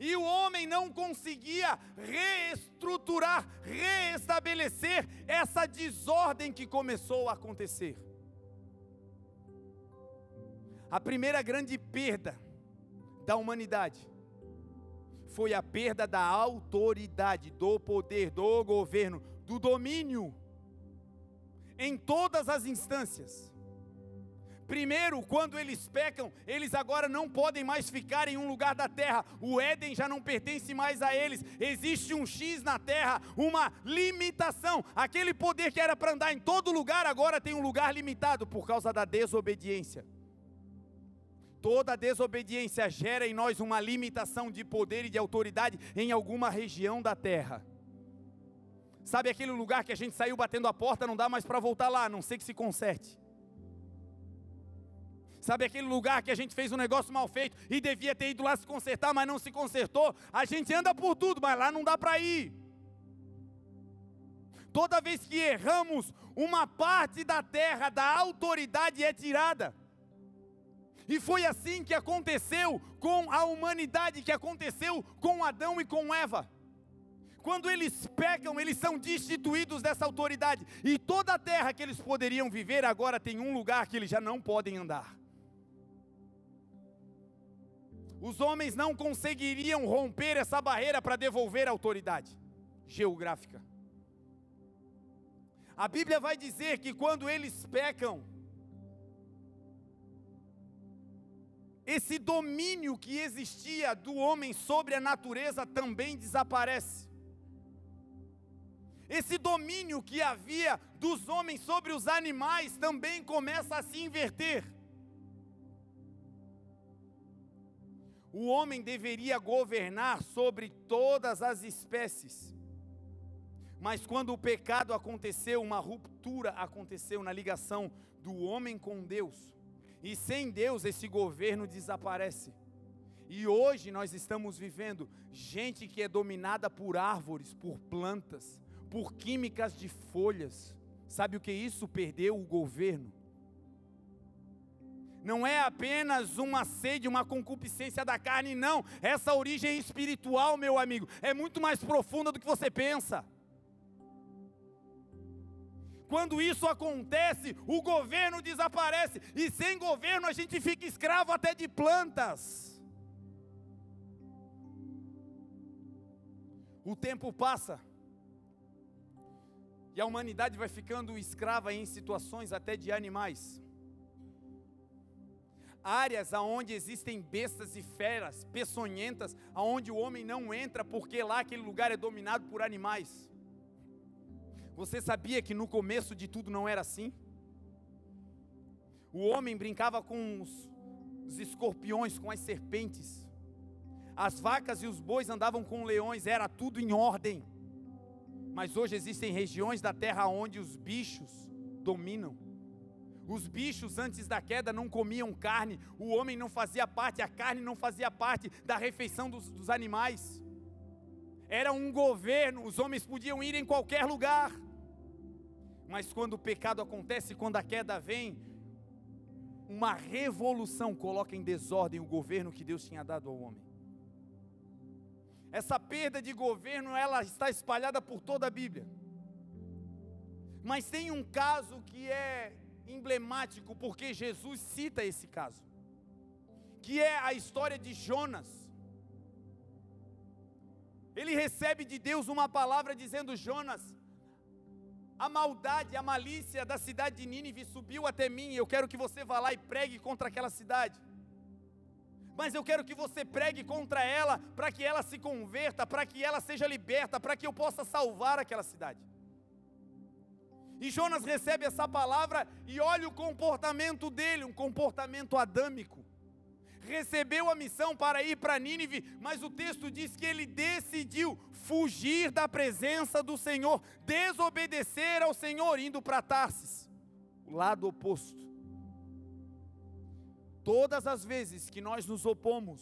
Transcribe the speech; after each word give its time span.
e 0.00 0.16
o 0.16 0.22
homem 0.22 0.66
não 0.66 0.90
conseguia 0.90 1.78
reestruturar, 1.96 3.46
reestabelecer 3.62 5.08
essa 5.28 5.64
desordem 5.64 6.52
que 6.52 6.66
começou 6.66 7.28
a 7.28 7.34
acontecer. 7.34 7.96
A 10.90 10.98
primeira 10.98 11.40
grande 11.40 11.78
perda 11.78 12.36
da 13.24 13.36
humanidade 13.36 14.15
foi 15.36 15.52
a 15.52 15.62
perda 15.62 16.06
da 16.06 16.22
autoridade, 16.22 17.50
do 17.50 17.78
poder, 17.78 18.30
do 18.30 18.64
governo, 18.64 19.22
do 19.44 19.58
domínio, 19.58 20.34
em 21.78 21.94
todas 21.98 22.48
as 22.48 22.64
instâncias. 22.64 23.52
Primeiro, 24.66 25.20
quando 25.22 25.58
eles 25.58 25.86
pecam, 25.88 26.32
eles 26.46 26.72
agora 26.72 27.06
não 27.06 27.28
podem 27.28 27.62
mais 27.62 27.90
ficar 27.90 28.28
em 28.28 28.38
um 28.38 28.48
lugar 28.48 28.74
da 28.74 28.88
terra. 28.88 29.26
O 29.38 29.60
Éden 29.60 29.94
já 29.94 30.08
não 30.08 30.22
pertence 30.22 30.72
mais 30.72 31.02
a 31.02 31.14
eles. 31.14 31.44
Existe 31.60 32.14
um 32.14 32.24
X 32.24 32.62
na 32.62 32.78
terra, 32.78 33.20
uma 33.36 33.70
limitação. 33.84 34.82
Aquele 34.94 35.34
poder 35.34 35.70
que 35.70 35.78
era 35.78 35.94
para 35.94 36.14
andar 36.14 36.32
em 36.32 36.40
todo 36.40 36.72
lugar, 36.72 37.04
agora 37.04 37.42
tem 37.42 37.52
um 37.52 37.60
lugar 37.60 37.94
limitado 37.94 38.46
por 38.46 38.66
causa 38.66 38.90
da 38.90 39.04
desobediência. 39.04 40.02
Toda 41.66 41.96
desobediência 41.96 42.88
gera 42.88 43.26
em 43.26 43.34
nós 43.34 43.58
uma 43.58 43.80
limitação 43.80 44.52
de 44.52 44.62
poder 44.62 45.06
e 45.06 45.10
de 45.10 45.18
autoridade 45.18 45.76
em 45.96 46.12
alguma 46.12 46.48
região 46.48 47.02
da 47.02 47.16
terra. 47.16 47.60
Sabe 49.04 49.30
aquele 49.30 49.50
lugar 49.50 49.82
que 49.82 49.90
a 49.90 49.96
gente 49.96 50.14
saiu 50.14 50.36
batendo 50.36 50.68
a 50.68 50.72
porta, 50.72 51.08
não 51.08 51.16
dá 51.16 51.28
mais 51.28 51.44
para 51.44 51.58
voltar 51.58 51.88
lá, 51.88 52.04
a 52.04 52.08
não 52.08 52.22
sei 52.22 52.38
que 52.38 52.44
se 52.44 52.54
conserte. 52.54 53.18
Sabe 55.40 55.64
aquele 55.64 55.88
lugar 55.88 56.22
que 56.22 56.30
a 56.30 56.36
gente 56.36 56.54
fez 56.54 56.70
um 56.70 56.76
negócio 56.76 57.12
mal 57.12 57.26
feito 57.26 57.56
e 57.68 57.80
devia 57.80 58.14
ter 58.14 58.30
ido 58.30 58.44
lá 58.44 58.56
se 58.56 58.64
consertar, 58.64 59.12
mas 59.12 59.26
não 59.26 59.36
se 59.36 59.50
consertou? 59.50 60.14
A 60.32 60.44
gente 60.44 60.72
anda 60.72 60.94
por 60.94 61.16
tudo, 61.16 61.40
mas 61.40 61.58
lá 61.58 61.72
não 61.72 61.82
dá 61.82 61.98
para 61.98 62.16
ir. 62.20 62.52
Toda 64.72 65.00
vez 65.00 65.26
que 65.26 65.36
erramos, 65.36 66.14
uma 66.36 66.64
parte 66.64 67.24
da 67.24 67.42
terra, 67.42 67.90
da 67.90 68.16
autoridade 68.20 69.02
é 69.02 69.12
tirada. 69.12 69.74
E 71.08 71.20
foi 71.20 71.46
assim 71.46 71.84
que 71.84 71.94
aconteceu 71.94 72.80
com 72.98 73.30
a 73.30 73.44
humanidade, 73.44 74.22
que 74.22 74.32
aconteceu 74.32 75.02
com 75.20 75.44
Adão 75.44 75.80
e 75.80 75.84
com 75.84 76.14
Eva. 76.14 76.48
Quando 77.42 77.70
eles 77.70 78.08
pecam, 78.08 78.58
eles 78.58 78.76
são 78.76 78.98
destituídos 78.98 79.80
dessa 79.80 80.04
autoridade. 80.04 80.66
E 80.82 80.98
toda 80.98 81.34
a 81.34 81.38
terra 81.38 81.72
que 81.72 81.80
eles 81.80 82.00
poderiam 82.00 82.50
viver 82.50 82.84
agora 82.84 83.20
tem 83.20 83.38
um 83.38 83.54
lugar 83.54 83.86
que 83.86 83.96
eles 83.96 84.10
já 84.10 84.20
não 84.20 84.40
podem 84.40 84.76
andar. 84.78 85.16
Os 88.20 88.40
homens 88.40 88.74
não 88.74 88.96
conseguiriam 88.96 89.86
romper 89.86 90.36
essa 90.36 90.60
barreira 90.60 91.00
para 91.00 91.14
devolver 91.14 91.68
a 91.68 91.70
autoridade 91.70 92.36
geográfica. 92.88 93.62
A 95.76 95.86
Bíblia 95.86 96.18
vai 96.18 96.36
dizer 96.36 96.78
que 96.78 96.92
quando 96.92 97.28
eles 97.28 97.64
pecam, 97.66 98.24
esse 101.86 102.18
domínio 102.18 102.98
que 102.98 103.18
existia 103.18 103.94
do 103.94 104.14
homem 104.14 104.52
sobre 104.52 104.94
a 104.94 105.00
natureza 105.00 105.64
também 105.64 106.16
desaparece. 106.16 107.06
esse 109.08 109.38
domínio 109.38 110.02
que 110.02 110.20
havia 110.20 110.80
dos 110.98 111.28
homens 111.28 111.60
sobre 111.60 111.92
os 111.92 112.08
animais 112.08 112.76
também 112.76 113.22
começa 113.22 113.76
a 113.76 113.82
se 113.82 113.98
inverter. 114.02 114.64
O 118.32 118.48
homem 118.48 118.82
deveria 118.82 119.38
governar 119.38 120.22
sobre 120.24 120.70
todas 120.88 121.40
as 121.40 121.62
espécies. 121.62 122.52
Mas 123.80 124.04
quando 124.04 124.32
o 124.32 124.38
pecado 124.38 124.92
aconteceu, 124.92 125.62
uma 125.62 125.78
ruptura 125.78 126.50
aconteceu 126.50 127.22
na 127.22 127.32
ligação 127.32 127.90
do 128.24 128.34
homem 128.38 128.76
com 128.76 129.04
Deus. 129.04 129.55
E 130.06 130.14
sem 130.14 130.52
Deus 130.52 130.84
esse 130.84 131.08
governo 131.08 131.66
desaparece. 131.66 132.54
E 133.28 133.44
hoje 133.44 133.90
nós 133.90 134.14
estamos 134.14 134.56
vivendo 134.56 135.10
gente 135.32 135.88
que 135.88 136.00
é 136.00 136.06
dominada 136.06 136.70
por 136.70 136.96
árvores, 136.96 137.52
por 137.54 137.76
plantas, 137.90 138.56
por 138.88 139.14
químicas 139.14 139.76
de 139.76 139.88
folhas. 139.88 140.72
Sabe 141.08 141.36
o 141.36 141.40
que 141.40 141.50
é 141.50 141.54
isso? 141.54 141.88
Perdeu 141.88 142.38
o 142.38 142.44
governo. 142.44 143.12
Não 145.24 145.44
é 145.44 145.58
apenas 145.58 146.38
uma 146.38 146.64
sede, 146.64 147.08
uma 147.08 147.24
concupiscência 147.24 148.04
da 148.04 148.16
carne, 148.16 148.54
não. 148.54 148.84
Essa 149.02 149.34
origem 149.34 149.76
espiritual, 149.76 150.56
meu 150.56 150.78
amigo, 150.78 151.08
é 151.20 151.34
muito 151.34 151.60
mais 151.60 151.82
profunda 151.82 152.30
do 152.30 152.38
que 152.38 152.46
você 152.46 152.70
pensa. 152.70 153.24
Quando 156.08 156.40
isso 156.40 156.66
acontece, 156.66 157.56
o 157.66 157.82
governo 157.82 158.40
desaparece, 158.40 159.20
e 159.34 159.50
sem 159.50 159.78
governo 159.78 160.26
a 160.26 160.32
gente 160.32 160.60
fica 160.60 160.86
escravo 160.86 161.32
até 161.32 161.54
de 161.54 161.66
plantas. 161.68 162.40
O 166.84 166.94
tempo 166.94 167.32
passa, 167.32 167.80
e 169.96 170.00
a 170.00 170.06
humanidade 170.06 170.58
vai 170.58 170.68
ficando 170.68 171.18
escrava 171.18 171.72
em 171.72 171.86
situações 171.86 172.52
até 172.52 172.76
de 172.76 172.92
animais. 172.92 173.60
Áreas 175.82 176.34
aonde 176.34 176.74
existem 176.74 177.22
bestas 177.22 177.76
e 177.76 177.82
feras 177.82 178.44
peçonhentas, 178.52 179.34
aonde 179.54 179.90
o 179.90 179.96
homem 179.96 180.24
não 180.24 180.52
entra 180.52 180.84
porque 180.84 181.22
lá 181.22 181.40
aquele 181.40 181.62
lugar 181.62 181.90
é 181.90 181.96
dominado 181.96 182.44
por 182.46 182.60
animais. 182.60 183.30
Você 184.76 185.00
sabia 185.00 185.40
que 185.40 185.54
no 185.54 185.66
começo 185.66 186.14
de 186.14 186.28
tudo 186.28 186.50
não 186.50 186.68
era 186.68 186.82
assim? 186.82 187.10
O 189.10 189.20
homem 189.20 189.56
brincava 189.56 190.02
com 190.02 190.42
os, 190.42 190.68
os 191.26 191.38
escorpiões, 191.38 192.18
com 192.18 192.30
as 192.30 192.40
serpentes. 192.40 193.26
As 194.14 194.38
vacas 194.38 194.82
e 194.82 194.86
os 194.86 195.00
bois 195.00 195.30
andavam 195.30 195.64
com 195.64 195.84
leões, 195.84 196.26
era 196.26 196.46
tudo 196.46 196.78
em 196.78 196.92
ordem. 196.92 197.42
Mas 198.52 198.76
hoje 198.76 198.94
existem 198.94 199.32
regiões 199.32 199.80
da 199.80 199.94
terra 199.94 200.28
onde 200.28 200.58
os 200.58 200.76
bichos 200.76 201.30
dominam. 201.80 202.36
Os 203.26 203.48
bichos 203.48 203.98
antes 203.98 204.28
da 204.28 204.42
queda 204.42 204.74
não 204.74 204.90
comiam 204.90 205.32
carne, 205.32 205.80
o 205.98 206.08
homem 206.08 206.36
não 206.36 206.50
fazia 206.50 206.86
parte, 206.86 207.22
a 207.22 207.28
carne 207.28 207.62
não 207.62 207.74
fazia 207.74 208.10
parte 208.10 208.50
da 208.64 208.76
refeição 208.76 209.30
dos, 209.30 209.50
dos 209.50 209.70
animais. 209.70 210.42
Era 211.48 211.72
um 211.72 211.90
governo, 211.90 212.64
os 212.64 212.78
homens 212.78 213.06
podiam 213.06 213.42
ir 213.42 213.54
em 213.54 213.64
qualquer 213.64 214.04
lugar. 214.04 214.52
Mas 215.88 216.12
quando 216.12 216.34
o 216.34 216.38
pecado 216.38 216.82
acontece, 216.82 217.34
quando 217.34 217.56
a 217.56 217.62
queda 217.62 217.98
vem, 218.00 218.36
uma 219.68 219.94
revolução 219.94 220.94
coloca 220.94 221.34
em 221.34 221.42
desordem 221.42 222.00
o 222.00 222.04
governo 222.04 222.52
que 222.52 222.64
Deus 222.64 222.86
tinha 222.86 223.04
dado 223.04 223.28
ao 223.28 223.38
homem. 223.38 223.62
Essa 225.50 225.78
perda 225.78 226.20
de 226.20 226.32
governo, 226.32 226.90
ela 226.90 227.22
está 227.22 227.48
espalhada 227.48 228.00
por 228.02 228.20
toda 228.20 228.46
a 228.46 228.50
Bíblia. 228.50 228.86
Mas 230.62 230.90
tem 230.90 231.10
um 231.10 231.22
caso 231.22 231.80
que 231.86 232.08
é 232.10 232.52
emblemático, 232.86 233.74
porque 233.74 234.12
Jesus 234.12 234.60
cita 234.60 235.04
esse 235.04 235.26
caso, 235.26 235.62
que 236.82 237.00
é 237.00 237.18
a 237.18 237.32
história 237.32 237.78
de 237.78 237.94
Jonas. 237.94 238.46
Ele 241.14 241.34
recebe 241.34 241.84
de 241.84 241.98
Deus 241.98 242.28
uma 242.28 242.48
palavra 242.48 242.94
dizendo: 242.94 243.34
Jonas, 243.34 243.95
a 245.18 245.28
maldade, 245.28 245.96
a 245.96 246.02
malícia 246.02 246.64
da 246.64 246.78
cidade 246.78 247.16
de 247.16 247.26
Nínive 247.26 247.64
subiu 247.64 248.06
até 248.06 248.28
mim, 248.28 248.54
eu 248.54 248.66
quero 248.66 248.88
que 248.88 248.96
você 248.96 249.24
vá 249.24 249.38
lá 249.38 249.52
e 249.52 249.58
pregue 249.58 249.98
contra 249.98 250.28
aquela 250.28 250.50
cidade 250.50 251.00
mas 252.36 252.54
eu 252.54 252.62
quero 252.62 252.84
que 252.84 252.94
você 252.94 253.24
pregue 253.24 253.64
contra 253.64 254.04
ela, 254.04 254.38
para 254.54 254.70
que 254.70 254.84
ela 254.84 255.02
se 255.02 255.18
converta, 255.18 255.86
para 255.86 256.04
que 256.04 256.22
ela 256.22 256.40
seja 256.40 256.66
liberta, 256.66 257.18
para 257.18 257.34
que 257.34 257.46
eu 257.46 257.52
possa 257.52 257.82
salvar 257.82 258.38
aquela 258.38 258.62
cidade. 258.62 259.00
E 260.78 260.90
Jonas 260.90 261.24
recebe 261.24 261.64
essa 261.64 261.88
palavra 261.88 262.46
e 262.66 262.78
olha 262.78 263.08
o 263.08 263.12
comportamento 263.12 264.10
dele, 264.10 264.44
um 264.44 264.52
comportamento 264.52 265.38
adâmico. 265.38 266.04
Recebeu 266.82 267.50
a 267.50 267.54
missão 267.54 267.96
para 267.96 268.22
ir 268.22 268.36
para 268.36 268.58
Nínive, 268.58 269.02
mas 269.18 269.42
o 269.42 269.48
texto 269.48 269.90
diz 269.90 270.14
que 270.14 270.26
ele 270.26 270.44
decidiu 270.44 271.38
fugir 271.66 272.30
da 272.30 272.48
presença 272.48 273.22
do 273.22 273.36
Senhor, 273.36 273.82
desobedecer 274.04 275.22
ao 275.22 275.34
Senhor, 275.34 275.78
indo 275.78 276.00
para 276.00 276.22
Tarsis, 276.22 276.88
o 277.44 277.52
lado 277.52 277.88
oposto. 277.88 278.46
Todas 280.62 281.06
as 281.06 281.24
vezes 281.24 281.68
que 281.68 281.80
nós 281.80 282.06
nos 282.06 282.24
opomos 282.24 282.80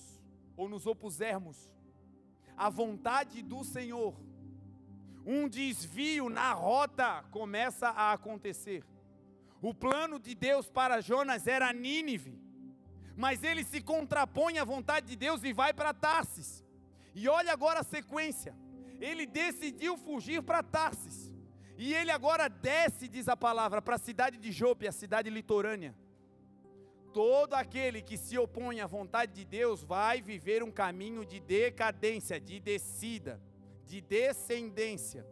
ou 0.57 0.68
nos 0.68 0.87
opusermos 0.87 1.73
à 2.57 2.68
vontade 2.68 3.42
do 3.42 3.64
Senhor, 3.64 4.14
um 5.27 5.49
desvio 5.49 6.29
na 6.29 6.53
rota 6.53 7.25
começa 7.31 7.88
a 7.88 8.12
acontecer. 8.12 8.85
O 9.62 9.73
plano 9.73 10.18
de 10.20 10.35
Deus 10.35 10.68
para 10.68 11.01
Jonas 11.01 11.47
era 11.47 11.73
Nínive, 11.73 12.38
mas 13.16 13.42
ele 13.42 13.64
se 13.64 13.81
contrapõe 13.81 14.59
à 14.59 14.64
vontade 14.64 15.07
de 15.07 15.16
Deus 15.16 15.42
e 15.42 15.55
vai 15.55 15.73
para 15.73 15.94
Tarsis. 15.94 16.62
E 17.14 17.29
olha 17.29 17.53
agora 17.53 17.81
a 17.81 17.85
sequência. 17.85 18.55
Ele 19.00 19.26
decidiu 19.26 19.96
fugir 19.96 20.42
para 20.42 20.62
Tarsis. 20.62 21.33
E 21.76 21.92
ele 21.92 22.11
agora 22.11 22.48
desce, 22.48 23.09
diz 23.09 23.28
a 23.28 23.37
palavra, 23.37 23.83
para 23.83 23.96
a 23.96 23.98
cidade 23.98 24.38
de 24.38 24.52
Jope, 24.52 24.87
a 24.87 24.92
cidade 24.92 25.28
litorânea. 25.28 25.94
Todo 27.12 27.54
aquele 27.54 28.02
que 28.02 28.16
se 28.16 28.37
opõe 28.38 28.80
à 28.80 28.87
vontade 28.87 29.33
de 29.33 29.44
Deus 29.44 29.83
vai 29.83 30.20
viver 30.20 30.62
um 30.62 30.70
caminho 30.70 31.24
de 31.24 31.40
decadência, 31.40 32.40
de 32.40 32.59
descida, 32.59 33.40
de 33.87 34.00
descendência. 34.00 35.26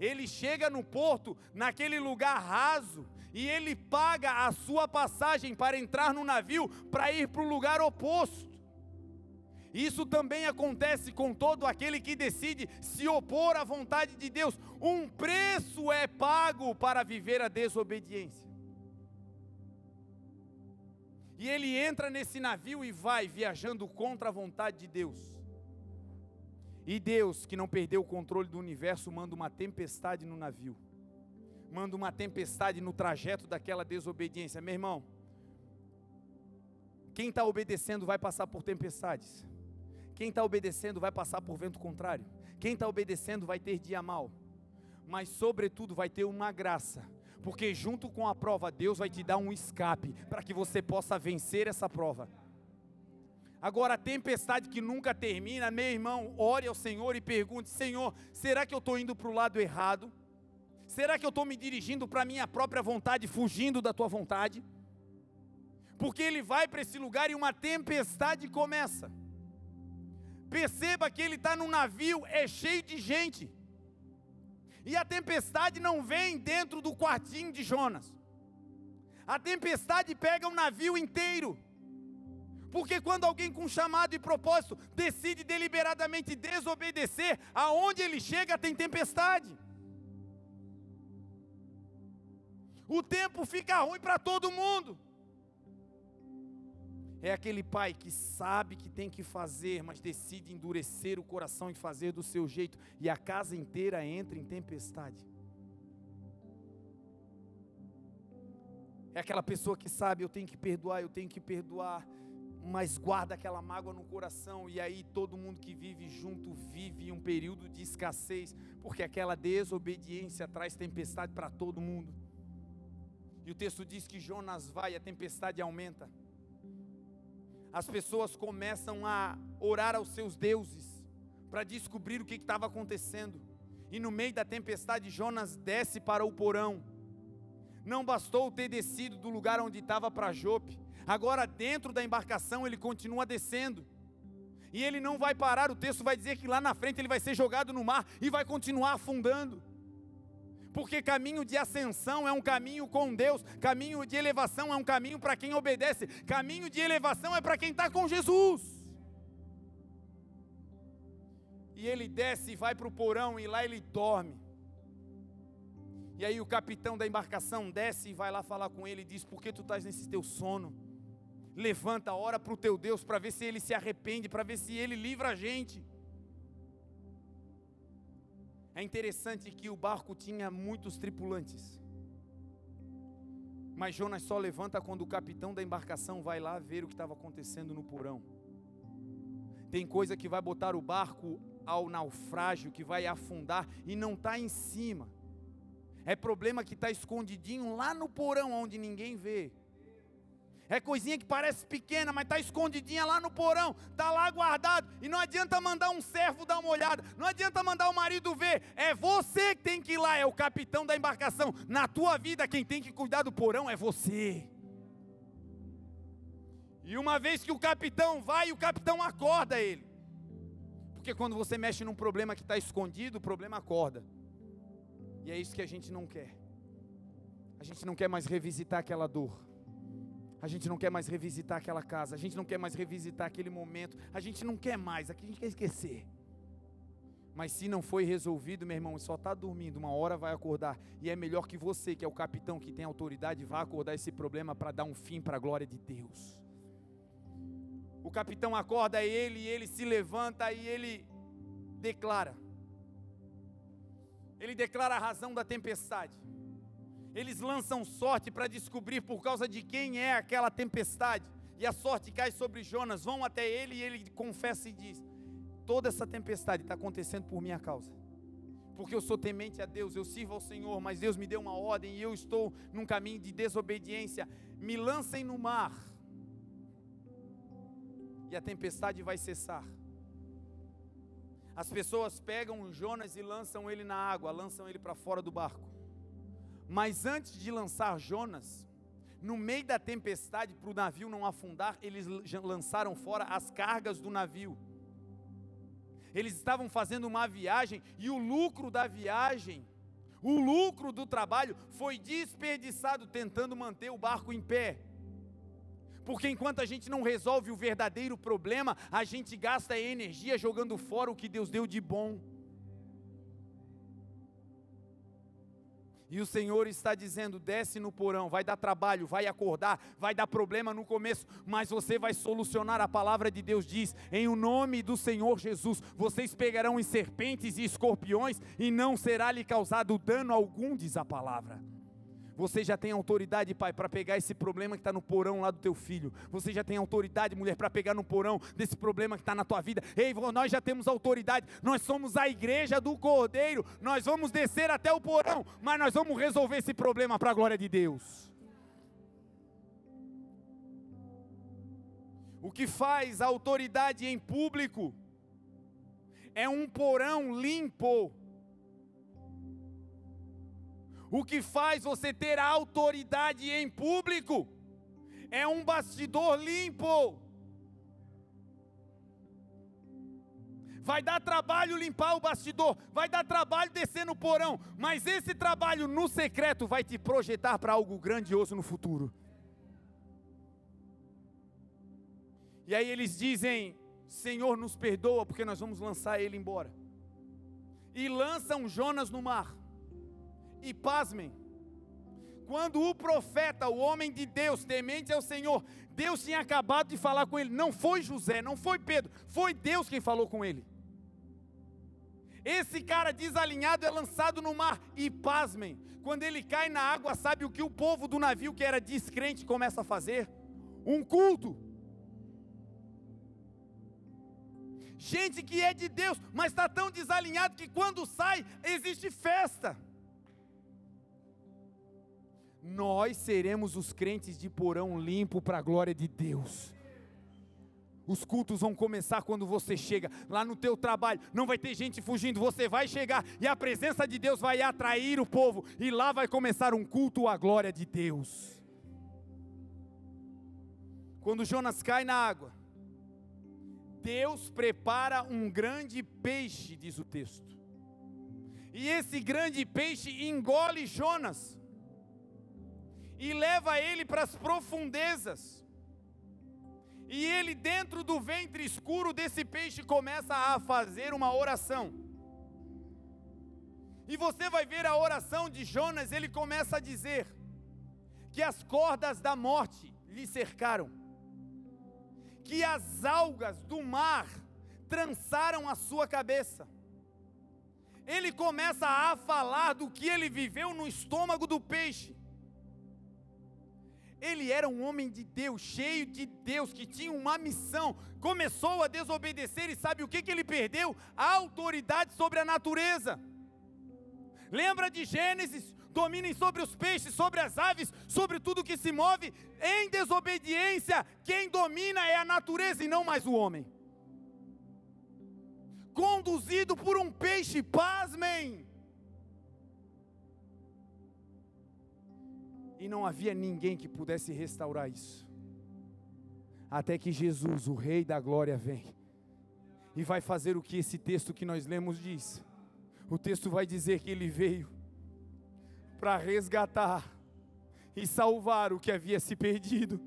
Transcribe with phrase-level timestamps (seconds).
[0.00, 6.14] Ele chega no porto, naquele lugar raso, e ele paga a sua passagem para entrar
[6.14, 8.53] no navio para ir para o lugar oposto.
[9.74, 14.56] Isso também acontece com todo aquele que decide se opor à vontade de Deus.
[14.80, 18.48] Um preço é pago para viver a desobediência.
[21.36, 25.34] E ele entra nesse navio e vai viajando contra a vontade de Deus.
[26.86, 30.76] E Deus, que não perdeu o controle do universo, manda uma tempestade no navio.
[31.72, 34.60] Manda uma tempestade no trajeto daquela desobediência.
[34.60, 35.02] Meu irmão,
[37.12, 39.44] quem está obedecendo vai passar por tempestades.
[40.14, 42.24] Quem está obedecendo vai passar por vento contrário.
[42.60, 44.30] Quem está obedecendo vai ter dia mal.
[45.06, 47.04] Mas, sobretudo, vai ter uma graça
[47.44, 51.18] porque junto com a prova, Deus vai te dar um escape para que você possa
[51.18, 52.26] vencer essa prova.
[53.60, 58.64] Agora, a tempestade que nunca termina, meu irmão, ore ao Senhor e pergunte: Senhor, será
[58.64, 60.10] que eu estou indo para o lado errado?
[60.86, 64.64] Será que eu estou me dirigindo para a minha própria vontade, fugindo da tua vontade?
[65.98, 69.12] Porque ele vai para esse lugar e uma tempestade começa.
[70.56, 73.44] Perceba que ele está num navio, é cheio de gente.
[74.88, 78.06] E a tempestade não vem dentro do quartinho de Jonas.
[79.26, 81.58] A tempestade pega o um navio inteiro.
[82.70, 89.50] Porque quando alguém com chamado e propósito decide deliberadamente desobedecer, aonde ele chega tem tempestade.
[92.86, 94.96] O tempo fica ruim para todo mundo.
[97.28, 101.74] É aquele pai que sabe que tem que fazer, mas decide endurecer o coração e
[101.74, 105.26] fazer do seu jeito, e a casa inteira entra em tempestade.
[109.14, 112.06] É aquela pessoa que sabe, eu tenho que perdoar, eu tenho que perdoar,
[112.62, 117.18] mas guarda aquela mágoa no coração, e aí todo mundo que vive junto vive um
[117.18, 122.12] período de escassez, porque aquela desobediência traz tempestade para todo mundo.
[123.46, 126.06] E o texto diz que Jonas vai e a tempestade aumenta
[127.74, 131.04] as pessoas começam a orar aos seus deuses
[131.50, 133.40] para descobrir o que estava acontecendo.
[133.90, 136.84] E no meio da tempestade, Jonas desce para o porão.
[137.84, 142.76] Não bastou ter descido do lugar onde estava para Jope, agora dentro da embarcação ele
[142.76, 143.84] continua descendo.
[144.72, 147.18] E ele não vai parar, o texto vai dizer que lá na frente ele vai
[147.18, 149.60] ser jogado no mar e vai continuar afundando
[150.74, 155.20] porque caminho de ascensão é um caminho com Deus, caminho de elevação é um caminho
[155.20, 158.60] para quem obedece, caminho de elevação é para quem está com Jesus.
[161.76, 164.36] E ele desce e vai para o porão e lá ele dorme.
[166.18, 169.24] E aí o capitão da embarcação desce e vai lá falar com ele e diz:
[169.24, 170.74] Por que tu estás nesse teu sono?
[171.54, 174.72] Levanta, ora para o teu Deus para ver se ele se arrepende, para ver se
[174.76, 175.84] ele livra a gente.
[178.74, 181.80] É interessante que o barco tinha muitos tripulantes.
[183.76, 187.12] Mas Jonas só levanta quando o capitão da embarcação vai lá ver o que estava
[187.12, 188.20] acontecendo no porão.
[189.70, 194.38] Tem coisa que vai botar o barco ao naufrágio, que vai afundar e não está
[194.38, 195.08] em cima.
[196.04, 199.52] É problema que está escondidinho lá no porão onde ninguém vê.
[200.68, 204.88] É coisinha que parece pequena, mas está escondidinha lá no porão, está lá guardado.
[205.02, 208.62] E não adianta mandar um servo dar uma olhada, não adianta mandar o marido ver.
[208.74, 211.54] É você que tem que ir lá, é o capitão da embarcação.
[211.68, 214.48] Na tua vida, quem tem que cuidar do porão é você.
[216.82, 219.86] E uma vez que o capitão vai, o capitão acorda ele.
[220.94, 224.02] Porque quando você mexe num problema que está escondido, o problema acorda.
[225.24, 226.34] E é isso que a gente não quer.
[227.58, 229.44] A gente não quer mais revisitar aquela dor.
[230.44, 233.48] A gente não quer mais revisitar aquela casa, a gente não quer mais revisitar aquele
[233.48, 236.06] momento, a gente não quer mais, aqui a gente quer esquecer.
[237.34, 240.78] Mas se não foi resolvido, meu irmão, só está dormindo, uma hora vai acordar.
[241.00, 244.12] E é melhor que você, que é o capitão, que tem autoridade, vá acordar esse
[244.12, 246.38] problema para dar um fim para a glória de Deus.
[248.02, 251.06] O capitão acorda ele, e ele se levanta e ele
[251.80, 252.36] declara.
[254.38, 256.14] Ele declara a razão da tempestade
[257.14, 261.24] eles lançam sorte para descobrir por causa de quem é aquela tempestade.
[261.58, 263.04] E a sorte cai sobre Jonas.
[263.04, 265.02] Vão até ele e ele confessa e diz:
[265.64, 267.92] Toda essa tempestade está acontecendo por minha causa.
[268.76, 271.56] Porque eu sou temente a Deus, eu sirvo ao Senhor, mas Deus me deu uma
[271.56, 274.28] ordem e eu estou num caminho de desobediência.
[274.58, 275.72] Me lancem no mar,
[278.34, 279.64] e a tempestade vai cessar.
[281.54, 285.73] As pessoas pegam Jonas e lançam ele na água, lançam ele para fora do barco.
[286.74, 288.66] Mas antes de lançar Jonas,
[289.22, 292.04] no meio da tempestade, para o navio não afundar, eles
[292.42, 294.58] lançaram fora as cargas do navio.
[296.12, 299.64] Eles estavam fazendo uma viagem e o lucro da viagem,
[300.20, 304.76] o lucro do trabalho foi desperdiçado tentando manter o barco em pé.
[306.04, 311.08] Porque enquanto a gente não resolve o verdadeiro problema, a gente gasta energia jogando fora
[311.08, 312.18] o que Deus deu de bom.
[316.14, 320.28] E o Senhor está dizendo: desce no porão, vai dar trabalho, vai acordar, vai dar
[320.28, 322.80] problema no começo, mas você vai solucionar.
[322.80, 327.58] A palavra de Deus diz: em o nome do Senhor Jesus, vocês pegarão em serpentes
[327.58, 331.60] e escorpiões, e não será lhe causado dano algum, diz a palavra.
[332.36, 335.58] Você já tem autoridade, pai, para pegar esse problema que está no porão lá do
[335.58, 336.12] teu filho.
[336.30, 339.60] Você já tem autoridade, mulher, para pegar no porão desse problema que está na tua
[339.60, 339.82] vida.
[339.96, 341.46] Ei, nós já temos autoridade.
[341.62, 343.64] Nós somos a igreja do Cordeiro.
[343.80, 347.56] Nós vamos descer até o porão, mas nós vamos resolver esse problema para a glória
[347.56, 348.30] de Deus.
[352.42, 354.92] O que faz a autoridade em público
[356.34, 358.12] é um porão limpo
[361.10, 364.48] o que faz você ter autoridade em público
[365.30, 367.18] é um bastidor limpo.
[370.82, 375.88] Vai dar trabalho limpar o bastidor, vai dar trabalho descer no porão, mas esse trabalho
[375.88, 379.10] no secreto vai te projetar para algo grandioso no futuro.
[382.66, 383.76] E aí eles dizem:
[384.08, 386.70] Senhor, nos perdoa, porque nós vamos lançar ele embora.
[387.94, 389.54] E lançam Jonas no mar.
[390.68, 391.30] E pasmem,
[392.46, 397.26] Quando o profeta, o homem de Deus, temente ao Senhor, Deus tinha acabado de falar
[397.26, 397.50] com ele.
[397.50, 400.62] Não foi José, não foi Pedro, foi Deus quem falou com ele.
[402.44, 404.78] Esse cara desalinhado é lançado no mar.
[404.94, 408.62] E pasmem, quando ele cai na água, sabe o que o povo do navio que
[408.62, 410.28] era descrente começa a fazer?
[410.84, 411.56] Um culto.
[414.98, 419.76] Gente que é de Deus, mas está tão desalinhado que quando sai, existe festa.
[422.64, 426.72] Nós seremos os crentes de porão limpo para a glória de Deus.
[428.06, 431.20] Os cultos vão começar quando você chega lá no teu trabalho.
[431.32, 435.20] Não vai ter gente fugindo, você vai chegar e a presença de Deus vai atrair
[435.20, 438.58] o povo e lá vai começar um culto à glória de Deus.
[441.20, 442.50] Quando Jonas cai na água,
[444.02, 447.58] Deus prepara um grande peixe, diz o texto.
[448.72, 451.58] E esse grande peixe engole Jonas
[453.18, 455.64] e leva ele para as profundezas.
[457.08, 461.92] E ele, dentro do ventre escuro desse peixe, começa a fazer uma oração.
[464.08, 467.26] E você vai ver a oração de Jonas, ele começa a dizer
[468.30, 470.90] que as cordas da morte lhe cercaram,
[472.42, 474.26] que as algas do mar
[474.88, 476.68] trançaram a sua cabeça.
[478.06, 482.14] Ele começa a falar do que ele viveu no estômago do peixe
[484.30, 487.94] ele era um homem de Deus, cheio de Deus, que tinha uma missão.
[488.20, 490.96] Começou a desobedecer e sabe o que, que ele perdeu?
[491.14, 493.20] A autoridade sobre a natureza.
[494.50, 495.74] Lembra de Gênesis?
[495.90, 499.32] Dominem sobre os peixes, sobre as aves, sobre tudo que se move.
[499.60, 503.64] Em desobediência, quem domina é a natureza e não mais o homem.
[505.92, 508.66] Conduzido por um peixe, pasmem.
[512.84, 515.26] E não havia ninguém que pudesse restaurar isso.
[516.70, 518.94] Até que Jesus, o Rei da Glória, vem
[519.96, 522.44] e vai fazer o que esse texto que nós lemos diz.
[523.08, 524.68] O texto vai dizer que ele veio
[525.98, 527.10] para resgatar
[527.96, 529.98] e salvar o que havia se perdido.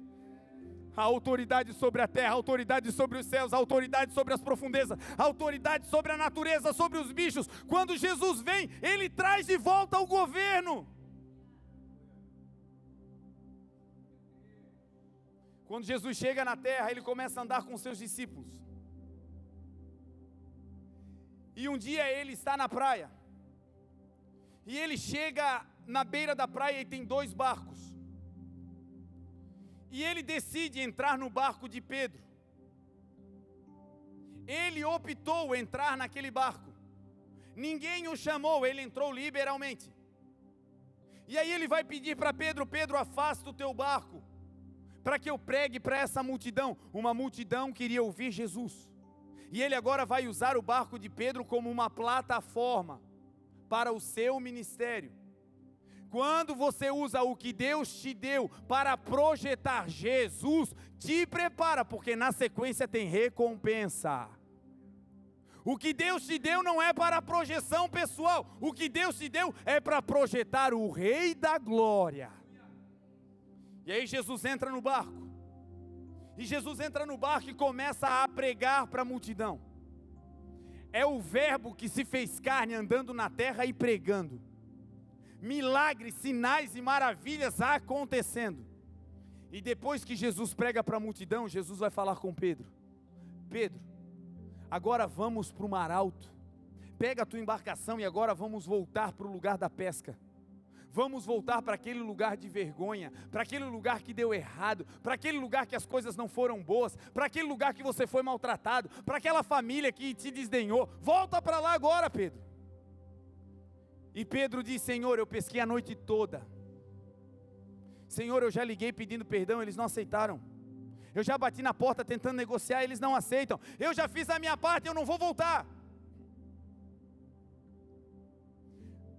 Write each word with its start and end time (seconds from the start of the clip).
A 0.96 1.02
autoridade 1.02 1.74
sobre 1.74 2.04
a 2.04 2.08
terra, 2.08 2.30
a 2.30 2.34
autoridade 2.34 2.92
sobre 2.92 3.18
os 3.18 3.26
céus, 3.26 3.54
a 3.54 3.58
autoridade 3.58 4.14
sobre 4.14 4.36
as 4.36 4.42
profundezas, 4.42 5.00
a 5.18 5.24
autoridade 5.24 5.88
sobre 5.88 6.12
a 6.12 6.18
natureza, 6.18 6.74
sobre 6.74 7.00
os 7.00 7.12
bichos. 7.12 7.48
Quando 7.68 7.98
Jesus 7.98 8.40
vem, 8.42 8.70
ele 8.84 9.10
traz 9.10 9.48
de 9.48 9.58
volta 9.58 9.98
o 9.98 10.06
governo. 10.06 10.86
Quando 15.68 15.86
Jesus 15.86 16.16
chega 16.18 16.46
na 16.46 16.56
terra, 16.56 16.90
ele 16.92 17.02
começa 17.02 17.40
a 17.40 17.44
andar 17.44 17.64
com 17.68 17.78
seus 17.78 17.98
discípulos. 17.98 18.52
E 21.56 21.68
um 21.68 21.78
dia 21.78 22.10
ele 22.10 22.34
está 22.40 22.56
na 22.56 22.70
praia. 22.70 23.10
E 24.66 24.78
ele 24.78 24.98
chega 24.98 25.66
na 25.86 26.04
beira 26.04 26.34
da 26.34 26.48
praia 26.48 26.80
e 26.80 26.86
tem 26.86 27.04
dois 27.04 27.34
barcos. 27.34 27.80
E 29.92 30.04
ele 30.04 30.24
decide 30.24 30.80
entrar 30.80 31.18
no 31.18 31.30
barco 31.30 31.68
de 31.68 31.82
Pedro. 31.82 32.24
Ele 34.48 34.86
optou 34.86 35.54
entrar 35.54 35.98
naquele 35.98 36.32
barco. 36.32 36.72
Ninguém 37.56 38.08
o 38.08 38.16
chamou, 38.16 38.66
ele 38.66 38.82
entrou 38.82 39.12
liberalmente. 39.12 39.92
E 41.28 41.38
aí 41.38 41.52
ele 41.52 41.68
vai 41.68 41.84
pedir 41.84 42.16
para 42.16 42.34
Pedro: 42.34 42.66
Pedro, 42.66 42.98
afasta 42.98 43.50
o 43.50 43.54
teu 43.54 43.74
barco 43.74 44.24
para 45.08 45.18
que 45.18 45.30
eu 45.30 45.40
pregue 45.40 45.80
para 45.80 45.98
essa 45.98 46.22
multidão. 46.22 46.76
Uma 46.92 47.14
multidão 47.14 47.72
queria 47.72 48.04
ouvir 48.04 48.30
Jesus. 48.30 48.92
E 49.54 49.64
ele 49.64 49.74
agora 49.74 50.06
vai 50.06 50.28
usar 50.28 50.58
o 50.58 50.62
barco 50.62 51.00
de 51.00 51.08
Pedro 51.08 51.46
como 51.46 51.72
uma 51.72 51.90
plataforma 51.90 53.02
para 53.70 53.94
o 53.94 54.02
seu 54.02 54.38
ministério. 54.38 55.14
Quando 56.10 56.54
você 56.54 56.92
usa 56.92 57.22
o 57.22 57.38
que 57.38 57.54
Deus 57.54 58.02
te 58.02 58.14
deu 58.14 58.50
para 58.68 58.98
projetar 58.98 59.88
Jesus, 59.88 60.76
te 61.00 61.26
prepara, 61.26 61.86
porque 61.86 62.14
na 62.14 62.34
sequência 62.34 62.86
tem 62.86 63.08
recompensa. 63.08 64.30
O 65.64 65.78
que 65.78 65.94
Deus 65.94 66.28
te 66.28 66.38
deu 66.38 66.62
não 66.62 66.82
é 66.82 66.92
para 66.92 67.22
projeção 67.22 67.88
pessoal, 67.88 68.58
o 68.60 68.74
que 68.74 68.90
Deus 68.90 69.18
te 69.18 69.30
deu 69.30 69.56
é 69.66 69.80
para 69.80 70.02
projetar 70.02 70.74
o 70.74 70.92
Rei 70.92 71.34
da 71.34 71.58
Glória. 71.58 72.30
E 73.88 73.92
aí 73.94 74.06
Jesus 74.06 74.44
entra 74.44 74.70
no 74.70 74.82
barco. 74.82 75.30
E 76.38 76.44
Jesus 76.44 76.82
entra 76.82 77.06
no 77.06 77.18
barco 77.18 77.50
e 77.50 77.54
começa 77.54 78.06
a 78.06 78.28
pregar 78.28 78.86
para 78.88 79.04
a 79.04 79.06
multidão. 79.06 79.62
É 80.92 81.06
o 81.06 81.22
Verbo 81.22 81.74
que 81.74 81.88
se 81.88 82.04
fez 82.04 82.38
carne 82.38 82.74
andando 82.74 83.14
na 83.14 83.30
terra 83.30 83.66
e 83.66 83.72
pregando. 83.72 84.42
Milagres, 85.42 86.16
sinais 86.16 86.76
e 86.76 86.82
maravilhas 86.82 87.62
acontecendo. 87.62 88.66
E 89.54 89.62
depois 89.62 90.04
que 90.04 90.18
Jesus 90.18 90.54
prega 90.54 90.84
para 90.84 90.98
a 90.98 91.00
multidão, 91.00 91.48
Jesus 91.48 91.80
vai 91.80 91.90
falar 91.90 92.18
com 92.18 92.34
Pedro: 92.34 92.70
Pedro, 93.50 93.80
agora 94.70 95.08
vamos 95.08 95.50
para 95.50 95.66
o 95.66 95.70
mar 95.70 95.92
alto. 95.92 96.30
Pega 97.00 97.24
a 97.24 97.26
tua 97.26 97.40
embarcação 97.40 98.02
e 98.02 98.04
agora 98.04 98.36
vamos 98.36 98.66
voltar 98.66 99.14
para 99.14 99.28
o 99.28 99.32
lugar 99.32 99.58
da 99.58 99.70
pesca. 99.70 100.20
Vamos 100.92 101.26
voltar 101.26 101.62
para 101.62 101.76
aquele 101.76 102.00
lugar 102.00 102.36
de 102.36 102.48
vergonha, 102.48 103.12
para 103.30 103.44
aquele 103.44 103.66
lugar 103.66 104.02
que 104.02 104.14
deu 104.14 104.34
errado, 104.34 104.86
para 105.04 105.14
aquele 105.14 105.38
lugar 105.38 105.66
que 105.68 105.76
as 105.76 105.86
coisas 105.86 106.16
não 106.16 106.28
foram 106.28 106.64
boas, 106.64 106.96
para 107.14 107.26
aquele 107.26 107.48
lugar 107.48 107.74
que 107.74 107.84
você 107.84 108.08
foi 108.08 108.24
maltratado, 108.24 108.90
para 109.04 109.18
aquela 109.18 109.44
família 109.44 109.92
que 109.92 110.14
te 110.14 110.32
desdenhou. 110.32 110.90
Volta 111.02 111.42
para 111.42 111.60
lá 111.60 111.74
agora, 111.74 112.10
Pedro. 112.10 112.42
E 114.16 114.26
Pedro 114.26 114.64
diz: 114.64 114.82
Senhor, 114.82 115.20
eu 115.20 115.28
pesquei 115.28 115.60
a 115.60 115.66
noite 115.66 115.94
toda. 115.94 116.46
Senhor, 118.08 118.42
eu 118.42 118.50
já 118.50 118.64
liguei 118.64 118.92
pedindo 118.92 119.26
perdão, 119.26 119.62
eles 119.62 119.76
não 119.76 119.86
aceitaram. 119.86 120.42
Eu 121.14 121.24
já 121.24 121.38
bati 121.38 121.62
na 121.62 121.74
porta 121.74 122.06
tentando 122.06 122.38
negociar, 122.38 122.84
eles 122.84 123.00
não 123.00 123.14
aceitam. 123.16 123.60
Eu 123.78 123.94
já 123.94 124.08
fiz 124.08 124.30
a 124.30 124.40
minha 124.40 124.56
parte, 124.56 124.88
eu 124.88 124.94
não 124.94 125.06
vou 125.06 125.18
voltar. 125.18 125.66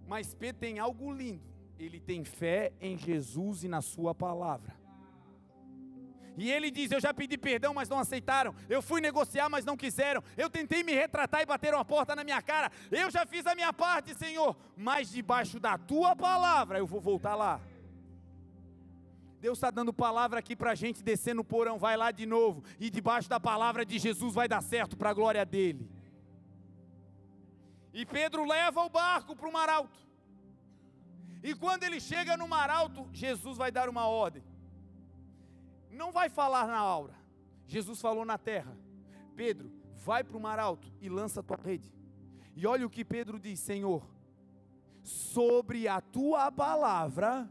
Mas 0.06 0.34
Pedro 0.34 0.60
tem 0.60 0.78
algo 0.78 1.12
lindo 1.12 1.57
ele 1.78 2.00
tem 2.00 2.24
fé 2.24 2.72
em 2.80 2.98
Jesus 2.98 3.64
e 3.64 3.68
na 3.68 3.80
Sua 3.80 4.14
palavra. 4.14 4.76
E 6.36 6.50
ele 6.52 6.70
diz: 6.70 6.92
Eu 6.92 7.00
já 7.00 7.12
pedi 7.12 7.36
perdão, 7.36 7.74
mas 7.74 7.88
não 7.88 7.98
aceitaram. 7.98 8.54
Eu 8.68 8.80
fui 8.80 9.00
negociar, 9.00 9.48
mas 9.48 9.64
não 9.64 9.76
quiseram. 9.76 10.22
Eu 10.36 10.48
tentei 10.48 10.84
me 10.84 10.92
retratar 10.92 11.42
e 11.42 11.46
bateram 11.46 11.78
a 11.78 11.84
porta 11.84 12.14
na 12.14 12.22
minha 12.22 12.40
cara. 12.40 12.70
Eu 12.90 13.10
já 13.10 13.26
fiz 13.26 13.44
a 13.46 13.54
minha 13.54 13.72
parte, 13.72 14.14
Senhor. 14.14 14.56
Mas 14.76 15.10
debaixo 15.10 15.58
da 15.58 15.76
tua 15.76 16.14
palavra 16.14 16.78
eu 16.78 16.86
vou 16.86 17.00
voltar 17.00 17.34
lá. 17.34 17.60
Deus 19.40 19.58
está 19.58 19.70
dando 19.70 19.92
palavra 19.92 20.38
aqui 20.38 20.56
para 20.56 20.72
a 20.72 20.74
gente 20.74 21.02
descer 21.02 21.34
no 21.34 21.44
porão, 21.44 21.78
vai 21.78 21.96
lá 21.96 22.10
de 22.10 22.26
novo. 22.26 22.62
E 22.78 22.88
debaixo 22.88 23.28
da 23.28 23.40
palavra 23.40 23.84
de 23.84 23.98
Jesus 23.98 24.34
vai 24.34 24.48
dar 24.48 24.62
certo 24.62 24.96
para 24.96 25.10
a 25.10 25.14
glória 25.14 25.44
dele. 25.44 25.88
E 27.92 28.06
Pedro 28.06 28.44
leva 28.44 28.82
o 28.84 28.88
barco 28.88 29.34
para 29.34 29.48
o 29.48 29.52
mar 29.52 29.68
alto. 29.68 30.07
E 31.48 31.54
quando 31.54 31.82
ele 31.82 31.98
chega 31.98 32.36
no 32.36 32.46
mar 32.46 32.68
alto, 32.68 33.08
Jesus 33.10 33.56
vai 33.56 33.72
dar 33.72 33.88
uma 33.88 34.06
ordem. 34.06 34.44
Não 35.90 36.12
vai 36.12 36.28
falar 36.28 36.66
na 36.66 36.76
aura. 36.76 37.14
Jesus 37.66 38.02
falou 38.02 38.22
na 38.22 38.36
terra. 38.36 38.76
Pedro, 39.34 39.72
vai 39.96 40.22
para 40.22 40.36
o 40.36 40.40
mar 40.40 40.58
alto 40.58 40.92
e 41.00 41.08
lança 41.08 41.40
a 41.40 41.42
tua 41.42 41.56
rede. 41.56 41.90
E 42.54 42.66
olha 42.66 42.86
o 42.86 42.90
que 42.90 43.02
Pedro 43.02 43.40
diz: 43.40 43.60
Senhor, 43.60 44.06
sobre 45.02 45.88
a 45.88 46.02
tua 46.02 46.52
palavra 46.52 47.50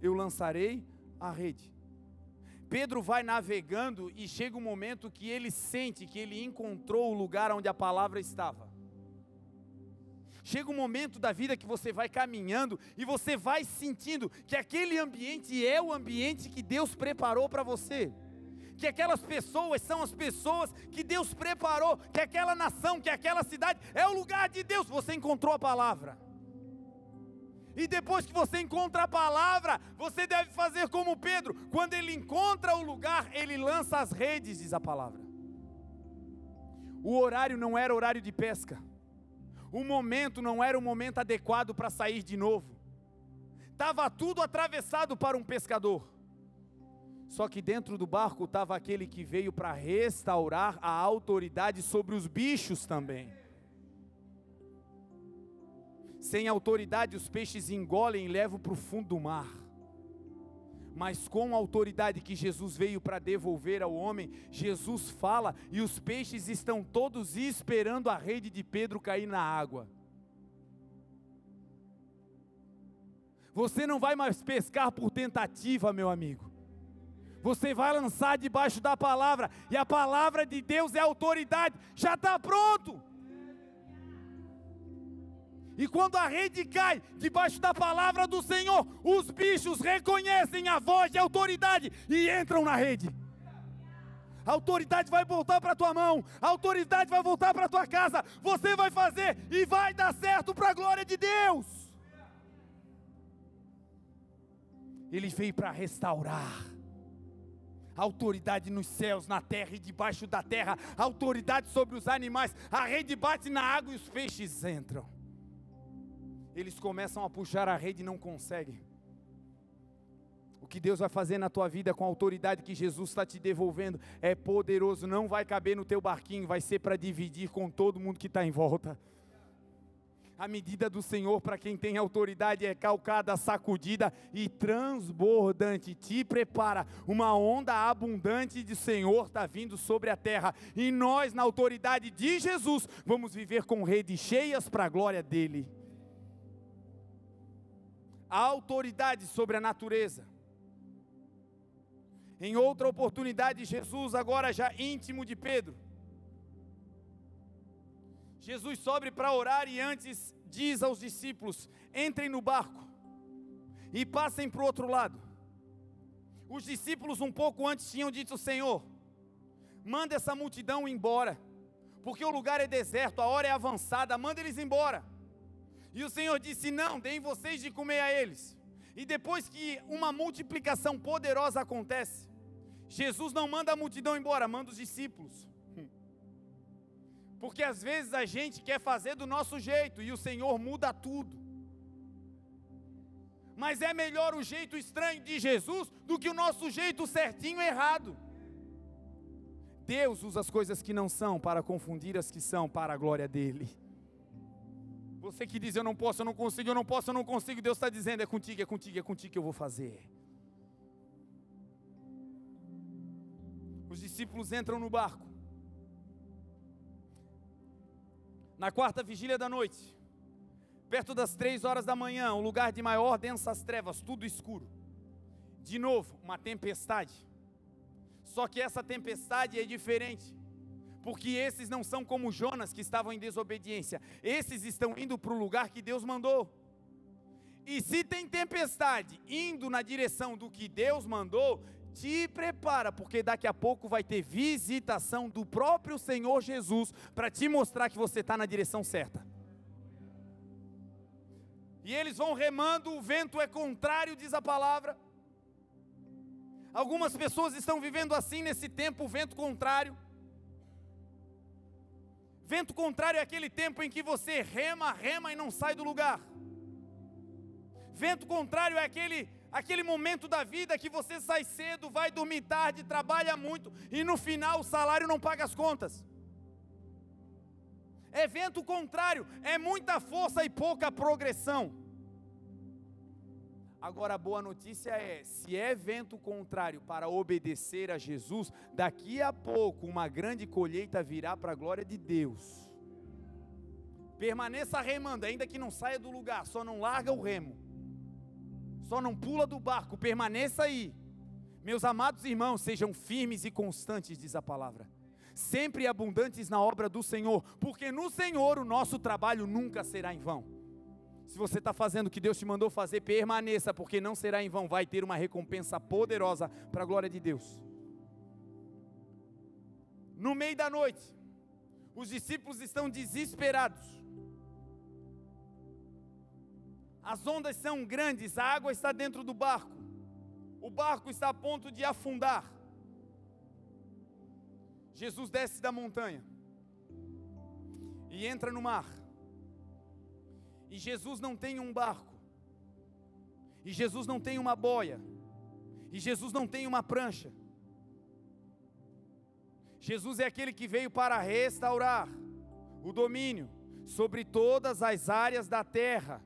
eu 0.00 0.14
lançarei 0.14 0.82
a 1.20 1.30
rede. 1.30 1.70
Pedro 2.70 3.02
vai 3.02 3.22
navegando 3.22 4.10
e 4.16 4.26
chega 4.26 4.56
um 4.56 4.62
momento 4.62 5.10
que 5.10 5.28
ele 5.28 5.50
sente 5.50 6.06
que 6.06 6.18
ele 6.18 6.42
encontrou 6.42 7.12
o 7.12 7.18
lugar 7.18 7.52
onde 7.52 7.68
a 7.68 7.74
palavra 7.74 8.18
estava. 8.18 8.66
Chega 10.46 10.70
um 10.70 10.76
momento 10.76 11.18
da 11.18 11.32
vida 11.32 11.56
que 11.56 11.66
você 11.66 11.92
vai 11.92 12.08
caminhando 12.08 12.78
e 12.96 13.04
você 13.04 13.36
vai 13.36 13.64
sentindo 13.64 14.30
que 14.46 14.54
aquele 14.54 14.96
ambiente 14.96 15.66
é 15.66 15.82
o 15.82 15.92
ambiente 15.92 16.48
que 16.48 16.62
Deus 16.62 16.94
preparou 16.94 17.48
para 17.48 17.64
você. 17.64 18.12
Que 18.76 18.86
aquelas 18.86 19.20
pessoas 19.20 19.82
são 19.82 20.04
as 20.04 20.12
pessoas 20.14 20.70
que 20.92 21.02
Deus 21.02 21.34
preparou, 21.34 21.98
que 22.12 22.20
aquela 22.20 22.54
nação, 22.54 23.00
que 23.00 23.10
aquela 23.10 23.42
cidade 23.42 23.80
é 23.92 24.06
o 24.06 24.12
lugar 24.12 24.48
de 24.48 24.62
Deus. 24.62 24.86
Você 24.86 25.14
encontrou 25.14 25.52
a 25.52 25.58
palavra. 25.58 26.16
E 27.74 27.88
depois 27.88 28.24
que 28.24 28.32
você 28.32 28.60
encontra 28.60 29.02
a 29.02 29.08
palavra, 29.08 29.80
você 29.96 30.28
deve 30.28 30.52
fazer 30.52 30.88
como 30.88 31.16
Pedro. 31.16 31.56
Quando 31.72 31.94
ele 31.94 32.14
encontra 32.14 32.76
o 32.76 32.84
lugar, 32.84 33.28
ele 33.34 33.56
lança 33.56 33.96
as 33.96 34.12
redes, 34.12 34.60
diz 34.60 34.72
a 34.72 34.78
palavra. 34.78 35.20
O 37.02 37.18
horário 37.18 37.56
não 37.56 37.76
era 37.76 37.92
horário 37.92 38.20
de 38.20 38.30
pesca. 38.30 38.80
O 39.72 39.84
momento 39.84 40.40
não 40.40 40.62
era 40.62 40.78
o 40.78 40.82
momento 40.82 41.18
adequado 41.18 41.74
para 41.74 41.90
sair 41.90 42.22
de 42.22 42.36
novo. 42.36 42.76
Estava 43.72 44.08
tudo 44.08 44.40
atravessado 44.40 45.16
para 45.16 45.36
um 45.36 45.42
pescador. 45.42 46.08
Só 47.28 47.48
que 47.48 47.60
dentro 47.60 47.98
do 47.98 48.06
barco 48.06 48.44
estava 48.44 48.76
aquele 48.76 49.06
que 49.06 49.24
veio 49.24 49.52
para 49.52 49.72
restaurar 49.72 50.78
a 50.80 50.90
autoridade 50.90 51.82
sobre 51.82 52.14
os 52.14 52.26
bichos 52.26 52.86
também. 52.86 53.32
Sem 56.20 56.48
autoridade, 56.48 57.16
os 57.16 57.28
peixes 57.28 57.70
engolem 57.70 58.24
e 58.24 58.28
levam 58.28 58.58
para 58.58 58.72
o 58.72 58.76
fundo 58.76 59.08
do 59.08 59.20
mar. 59.20 59.65
Mas 60.96 61.28
com 61.28 61.54
a 61.54 61.58
autoridade 61.58 62.22
que 62.22 62.34
Jesus 62.34 62.74
veio 62.74 63.02
para 63.02 63.18
devolver 63.18 63.82
ao 63.82 63.94
homem, 63.94 64.30
Jesus 64.50 65.10
fala 65.10 65.54
e 65.70 65.82
os 65.82 65.98
peixes 65.98 66.48
estão 66.48 66.82
todos 66.82 67.36
esperando 67.36 68.08
a 68.08 68.16
rede 68.16 68.48
de 68.48 68.64
Pedro 68.64 68.98
cair 68.98 69.26
na 69.26 69.38
água. 69.38 69.86
Você 73.52 73.86
não 73.86 74.00
vai 74.00 74.16
mais 74.16 74.42
pescar 74.42 74.90
por 74.90 75.10
tentativa, 75.10 75.92
meu 75.92 76.08
amigo. 76.08 76.50
Você 77.42 77.74
vai 77.74 77.92
lançar 77.92 78.38
debaixo 78.38 78.80
da 78.80 78.96
palavra, 78.96 79.50
e 79.70 79.76
a 79.76 79.84
palavra 79.84 80.46
de 80.46 80.62
Deus 80.62 80.94
é 80.94 81.00
autoridade, 81.00 81.78
já 81.94 82.14
está 82.14 82.38
pronto. 82.38 83.02
E 85.78 85.86
quando 85.86 86.16
a 86.16 86.26
rede 86.26 86.64
cai 86.64 87.02
debaixo 87.16 87.60
da 87.60 87.74
palavra 87.74 88.26
do 88.26 88.42
Senhor, 88.42 88.86
os 89.04 89.30
bichos 89.30 89.80
reconhecem 89.80 90.68
a 90.68 90.78
voz 90.78 91.10
de 91.10 91.18
autoridade 91.18 91.92
e 92.08 92.30
entram 92.30 92.64
na 92.64 92.76
rede. 92.76 93.10
A 94.46 94.52
autoridade 94.52 95.10
vai 95.10 95.24
voltar 95.24 95.60
para 95.60 95.74
tua 95.74 95.92
mão, 95.92 96.24
a 96.40 96.48
autoridade 96.48 97.10
vai 97.10 97.22
voltar 97.22 97.52
para 97.52 97.68
tua 97.68 97.86
casa. 97.86 98.24
Você 98.40 98.74
vai 98.74 98.90
fazer 98.90 99.36
e 99.50 99.66
vai 99.66 99.92
dar 99.92 100.14
certo 100.14 100.54
para 100.54 100.70
a 100.70 100.74
glória 100.74 101.04
de 101.04 101.16
Deus. 101.16 101.66
Ele 105.12 105.28
veio 105.28 105.52
para 105.52 105.70
restaurar 105.70 106.64
a 107.96 108.02
autoridade 108.02 108.70
nos 108.70 108.86
céus, 108.86 109.26
na 109.26 109.40
terra 109.40 109.74
e 109.74 109.78
debaixo 109.78 110.26
da 110.26 110.42
terra, 110.42 110.78
autoridade 110.96 111.68
sobre 111.70 111.96
os 111.96 112.06
animais. 112.08 112.54
A 112.70 112.86
rede 112.86 113.16
bate 113.16 113.50
na 113.50 113.62
água 113.62 113.92
e 113.92 113.96
os 113.96 114.08
peixes 114.08 114.64
entram 114.64 115.16
eles 116.60 116.80
começam 116.80 117.24
a 117.24 117.30
puxar 117.30 117.68
a 117.68 117.76
rede 117.76 118.02
e 118.02 118.04
não 118.04 118.16
conseguem. 118.16 118.80
O 120.60 120.66
que 120.66 120.80
Deus 120.80 120.98
vai 120.98 121.08
fazer 121.08 121.38
na 121.38 121.48
tua 121.48 121.68
vida 121.68 121.94
com 121.94 122.02
a 122.02 122.08
autoridade 122.08 122.62
que 122.62 122.74
Jesus 122.74 123.10
está 123.10 123.24
te 123.24 123.38
devolvendo 123.38 124.00
é 124.20 124.34
poderoso, 124.34 125.06
não 125.06 125.28
vai 125.28 125.44
caber 125.44 125.76
no 125.76 125.84
teu 125.84 126.00
barquinho, 126.00 126.46
vai 126.46 126.60
ser 126.60 126.80
para 126.80 126.96
dividir 126.96 127.50
com 127.50 127.70
todo 127.70 128.00
mundo 128.00 128.18
que 128.18 128.26
está 128.26 128.44
em 128.44 128.50
volta. 128.50 128.98
A 130.38 130.48
medida 130.48 130.90
do 130.90 131.00
Senhor 131.00 131.40
para 131.40 131.56
quem 131.56 131.76
tem 131.76 131.96
autoridade 131.96 132.66
é 132.66 132.74
calcada, 132.74 133.36
sacudida 133.36 134.12
e 134.34 134.48
transbordante. 134.48 135.94
Te 135.94 136.24
prepara, 136.24 136.86
uma 137.06 137.34
onda 137.34 137.72
abundante 137.72 138.62
de 138.62 138.74
Senhor 138.74 139.26
está 139.26 139.46
vindo 139.46 139.78
sobre 139.78 140.10
a 140.10 140.16
terra. 140.16 140.54
E 140.74 140.90
nós, 140.90 141.32
na 141.32 141.42
autoridade 141.42 142.10
de 142.10 142.38
Jesus, 142.38 142.88
vamos 143.06 143.34
viver 143.34 143.64
com 143.64 143.82
redes 143.82 144.18
cheias 144.20 144.68
para 144.68 144.84
a 144.84 144.88
glória 144.88 145.22
dEle 145.22 145.66
a 148.28 148.38
autoridade 148.38 149.26
sobre 149.26 149.56
a 149.56 149.60
natureza. 149.60 150.26
Em 152.40 152.56
outra 152.56 152.86
oportunidade, 152.88 153.64
Jesus, 153.64 154.14
agora 154.14 154.52
já 154.52 154.72
íntimo 154.78 155.24
de 155.24 155.34
Pedro, 155.34 155.74
Jesus 158.40 158.78
sobe 158.78 159.10
para 159.10 159.32
orar 159.32 159.68
e 159.68 159.80
antes 159.80 160.32
diz 160.46 160.80
aos 160.80 161.00
discípulos: 161.00 161.68
entrem 161.92 162.28
no 162.28 162.40
barco 162.40 162.86
e 163.92 164.06
passem 164.06 164.48
para 164.48 164.62
o 164.62 164.64
outro 164.64 164.86
lado. 164.86 165.20
Os 166.48 166.64
discípulos, 166.64 167.20
um 167.20 167.32
pouco 167.32 167.66
antes, 167.66 167.90
tinham 167.90 168.10
dito: 168.10 168.38
Senhor, 168.38 168.84
manda 169.84 170.14
essa 170.14 170.34
multidão 170.34 170.86
embora, 170.86 171.36
porque 172.04 172.24
o 172.24 172.30
lugar 172.30 172.60
é 172.60 172.68
deserto, 172.68 173.20
a 173.20 173.26
hora 173.26 173.48
é 173.48 173.50
avançada, 173.50 174.16
manda 174.16 174.40
eles 174.40 174.58
embora. 174.58 175.04
E 175.98 176.04
o 176.04 176.10
Senhor 176.16 176.38
disse: 176.46 176.70
Não, 176.70 177.00
deem 177.06 177.20
vocês 177.30 177.58
de 177.64 177.70
comer 177.78 178.00
a 178.06 178.12
eles. 178.20 178.42
E 179.00 179.04
depois 179.14 179.48
que 179.48 179.80
uma 179.88 180.10
multiplicação 180.12 180.94
poderosa 180.98 181.58
acontece, 181.62 182.28
Jesus 182.88 183.32
não 183.38 183.46
manda 183.48 183.72
a 183.72 183.80
multidão 183.82 184.14
embora, 184.16 184.46
manda 184.46 184.70
os 184.70 184.76
discípulos. 184.76 185.34
Porque 187.42 187.62
às 187.62 187.82
vezes 187.82 188.12
a 188.12 188.24
gente 188.24 188.62
quer 188.62 188.78
fazer 188.80 189.14
do 189.14 189.26
nosso 189.26 189.58
jeito 189.58 190.02
e 190.02 190.12
o 190.12 190.16
Senhor 190.16 190.58
muda 190.58 190.92
tudo. 190.92 191.34
Mas 193.56 193.80
é 193.80 193.92
melhor 193.94 194.34
o 194.34 194.42
jeito 194.42 194.76
estranho 194.76 195.22
de 195.22 195.38
Jesus 195.38 195.90
do 196.04 196.18
que 196.18 196.28
o 196.28 196.34
nosso 196.34 196.70
jeito 196.70 197.06
certinho 197.06 197.60
errado. 197.60 198.16
Deus 199.86 200.22
usa 200.22 200.40
as 200.40 200.50
coisas 200.50 200.82
que 200.82 200.92
não 200.92 201.08
são 201.08 201.38
para 201.40 201.62
confundir 201.62 202.18
as 202.18 202.30
que 202.30 202.40
são 202.40 202.68
para 202.68 202.92
a 202.92 202.96
glória 202.96 203.28
dele. 203.28 203.68
Você 205.26 205.44
que 205.44 205.58
diz 205.58 205.74
eu 205.74 205.82
não 205.82 205.94
posso, 206.02 206.22
eu 206.22 206.24
não 206.24 206.32
consigo, 206.32 206.70
eu 206.70 206.74
não 206.74 206.84
posso, 206.84 207.10
eu 207.10 207.14
não 207.14 207.24
consigo, 207.24 207.60
Deus 207.60 207.76
está 207.76 207.88
dizendo 207.88 208.22
é 208.22 208.26
contigo, 208.26 208.62
é 208.62 208.64
contigo, 208.64 208.96
é 208.96 209.02
contigo 209.02 209.32
que 209.32 209.38
eu 209.38 209.42
vou 209.42 209.52
fazer. 209.52 210.08
Os 213.90 213.98
discípulos 214.00 214.52
entram 214.52 214.78
no 214.78 214.88
barco. 214.88 215.26
Na 218.56 218.70
quarta 218.70 219.02
vigília 219.02 219.36
da 219.36 219.48
noite, 219.48 219.96
perto 220.88 221.12
das 221.12 221.34
três 221.34 221.64
horas 221.64 221.84
da 221.84 221.96
manhã, 221.96 222.32
um 222.32 222.40
lugar 222.40 222.70
de 222.70 222.80
maior 222.80 223.18
densas 223.18 223.64
trevas, 223.64 224.00
tudo 224.00 224.24
escuro. 224.24 224.68
De 225.60 225.76
novo, 225.76 226.16
uma 226.22 226.38
tempestade. 226.38 227.12
Só 228.22 228.46
que 228.46 228.60
essa 228.60 228.80
tempestade 228.80 229.58
é 229.58 229.64
diferente 229.64 230.32
porque 231.06 231.28
esses 231.28 231.68
não 231.68 231.84
são 231.84 232.04
como 232.04 232.32
Jonas 232.32 232.72
que 232.72 232.80
estavam 232.80 233.12
em 233.12 233.18
desobediência, 233.20 234.02
esses 234.24 234.64
estão 234.64 234.92
indo 234.98 235.16
para 235.16 235.32
o 235.32 235.38
lugar 235.38 235.68
que 235.68 235.80
Deus 235.80 236.02
mandou. 236.02 236.52
E 237.64 237.80
se 237.80 238.02
tem 238.02 238.26
tempestade 238.26 239.20
indo 239.28 239.70
na 239.70 239.82
direção 239.82 240.36
do 240.36 240.50
que 240.50 240.66
Deus 240.66 241.06
mandou, 241.06 241.62
te 241.94 242.26
prepara, 242.26 242.90
porque 242.90 243.22
daqui 243.22 243.46
a 243.46 243.54
pouco 243.54 243.88
vai 243.88 244.02
ter 244.02 244.20
visitação 244.20 245.28
do 245.30 245.46
próprio 245.46 245.96
Senhor 245.96 246.40
Jesus 246.40 246.92
para 247.14 247.30
te 247.30 247.48
mostrar 247.48 247.88
que 247.88 247.96
você 247.96 248.18
está 248.18 248.36
na 248.36 248.44
direção 248.44 248.82
certa. 248.82 249.24
E 251.84 251.94
eles 251.94 252.16
vão 252.16 252.34
remando, 252.34 252.92
o 252.92 253.00
vento 253.00 253.40
é 253.40 253.46
contrário, 253.46 254.16
diz 254.16 254.34
a 254.34 254.42
palavra. 254.42 254.98
Algumas 256.74 257.16
pessoas 257.16 257.54
estão 257.54 257.80
vivendo 257.80 258.12
assim 258.12 258.42
nesse 258.42 258.68
tempo, 258.68 259.04
o 259.04 259.08
vento 259.08 259.36
contrário. 259.36 259.96
Vento 262.46 262.72
contrário 262.72 263.18
é 263.18 263.20
aquele 263.20 263.50
tempo 263.50 263.82
em 263.82 263.90
que 263.90 264.02
você 264.02 264.42
rema, 264.42 264.92
rema 264.92 265.32
e 265.32 265.36
não 265.36 265.50
sai 265.50 265.74
do 265.74 265.82
lugar. 265.82 266.20
Vento 267.94 268.26
contrário 268.26 268.78
é 268.78 268.84
aquele 268.84 269.28
aquele 269.50 269.82
momento 269.82 270.28
da 270.28 270.44
vida 270.44 270.76
que 270.76 270.90
você 270.90 271.18
sai 271.18 271.42
cedo, 271.42 271.88
vai 271.88 272.10
dormir 272.10 272.42
tarde, 272.42 272.84
trabalha 272.84 273.36
muito 273.36 273.72
e 273.90 274.04
no 274.04 274.16
final 274.16 274.60
o 274.60 274.68
salário 274.74 275.08
não 275.08 275.18
paga 275.18 275.44
as 275.44 275.54
contas. 275.54 276.04
É 278.12 278.26
vento 278.26 278.62
contrário, 278.62 279.26
é 279.42 279.58
muita 279.58 279.98
força 279.98 280.44
e 280.44 280.50
pouca 280.50 280.92
progressão. 280.92 281.72
Agora 283.86 284.14
a 284.14 284.18
boa 284.18 284.42
notícia 284.42 284.90
é: 284.90 285.22
se 285.22 285.54
é 285.54 285.72
vento 285.72 286.18
contrário 286.18 286.80
para 286.80 287.08
obedecer 287.08 287.88
a 287.88 287.96
Jesus, 287.96 288.52
daqui 288.74 289.22
a 289.22 289.32
pouco 289.32 289.86
uma 289.86 290.08
grande 290.08 290.44
colheita 290.44 291.04
virá 291.04 291.36
para 291.36 291.52
a 291.52 291.54
glória 291.54 291.84
de 291.84 291.96
Deus. 291.96 292.68
Permaneça 294.18 294.80
remando, 294.80 295.24
ainda 295.24 295.46
que 295.46 295.56
não 295.56 295.70
saia 295.70 296.00
do 296.00 296.10
lugar, 296.10 296.44
só 296.48 296.64
não 296.64 296.80
larga 296.80 297.12
o 297.12 297.22
remo, 297.22 297.56
só 298.82 299.00
não 299.00 299.14
pula 299.14 299.46
do 299.46 299.60
barco, 299.60 299.96
permaneça 299.96 300.64
aí. 300.64 300.92
Meus 301.62 301.84
amados 301.84 302.24
irmãos, 302.24 302.62
sejam 302.62 302.92
firmes 302.92 303.44
e 303.44 303.52
constantes, 303.52 304.18
diz 304.18 304.34
a 304.34 304.42
palavra, 304.42 304.90
sempre 305.32 305.86
abundantes 305.86 306.48
na 306.48 306.60
obra 306.60 306.88
do 306.88 307.04
Senhor, 307.04 307.40
porque 307.60 307.92
no 307.92 308.10
Senhor 308.10 308.58
o 308.58 308.64
nosso 308.64 308.98
trabalho 308.98 309.46
nunca 309.46 309.84
será 309.84 310.12
em 310.12 310.18
vão. 310.18 310.55
Se 311.36 311.38
você 311.38 311.58
está 311.58 311.74
fazendo 311.74 312.06
o 312.06 312.10
que 312.10 312.18
Deus 312.18 312.38
te 312.38 312.46
mandou 312.46 312.70
fazer, 312.70 313.02
permaneça, 313.02 313.74
porque 313.74 314.00
não 314.00 314.14
será 314.14 314.42
em 314.42 314.48
vão, 314.48 314.66
vai 314.66 314.86
ter 314.86 315.04
uma 315.04 315.16
recompensa 315.16 315.78
poderosa 315.78 316.48
para 316.72 316.82
a 316.82 316.86
glória 316.86 317.10
de 317.10 317.20
Deus. 317.20 317.60
No 320.16 320.34
meio 320.34 320.56
da 320.56 320.70
noite, 320.70 321.14
os 321.94 322.08
discípulos 322.08 322.58
estão 322.62 322.88
desesperados. 322.88 323.84
As 327.02 327.26
ondas 327.26 327.54
são 327.56 327.84
grandes, 327.84 328.38
a 328.38 328.44
água 328.44 328.72
está 328.72 328.90
dentro 328.90 329.22
do 329.22 329.34
barco, 329.34 329.76
o 330.58 330.70
barco 330.70 331.10
está 331.10 331.28
a 331.28 331.34
ponto 331.34 331.70
de 331.70 331.84
afundar. 331.84 332.50
Jesus 334.94 335.28
desce 335.28 335.60
da 335.60 335.70
montanha 335.70 336.24
e 338.10 338.26
entra 338.26 338.50
no 338.50 338.62
mar. 338.62 338.86
E 340.70 340.78
Jesus 340.78 341.20
não 341.20 341.36
tem 341.36 341.60
um 341.60 341.72
barco. 341.72 342.14
E 343.64 343.72
Jesus 343.72 344.06
não 344.06 344.20
tem 344.20 344.38
uma 344.38 344.54
boia. 344.54 345.00
E 345.92 345.98
Jesus 345.98 346.32
não 346.32 346.46
tem 346.46 346.66
uma 346.66 346.82
prancha. 346.82 347.32
Jesus 349.80 350.18
é 350.18 350.26
aquele 350.26 350.52
que 350.52 350.66
veio 350.66 350.90
para 350.90 351.20
restaurar 351.20 352.08
o 352.82 352.92
domínio 352.92 353.48
sobre 353.86 354.24
todas 354.24 354.82
as 354.82 355.08
áreas 355.08 355.48
da 355.48 355.62
terra. 355.62 356.20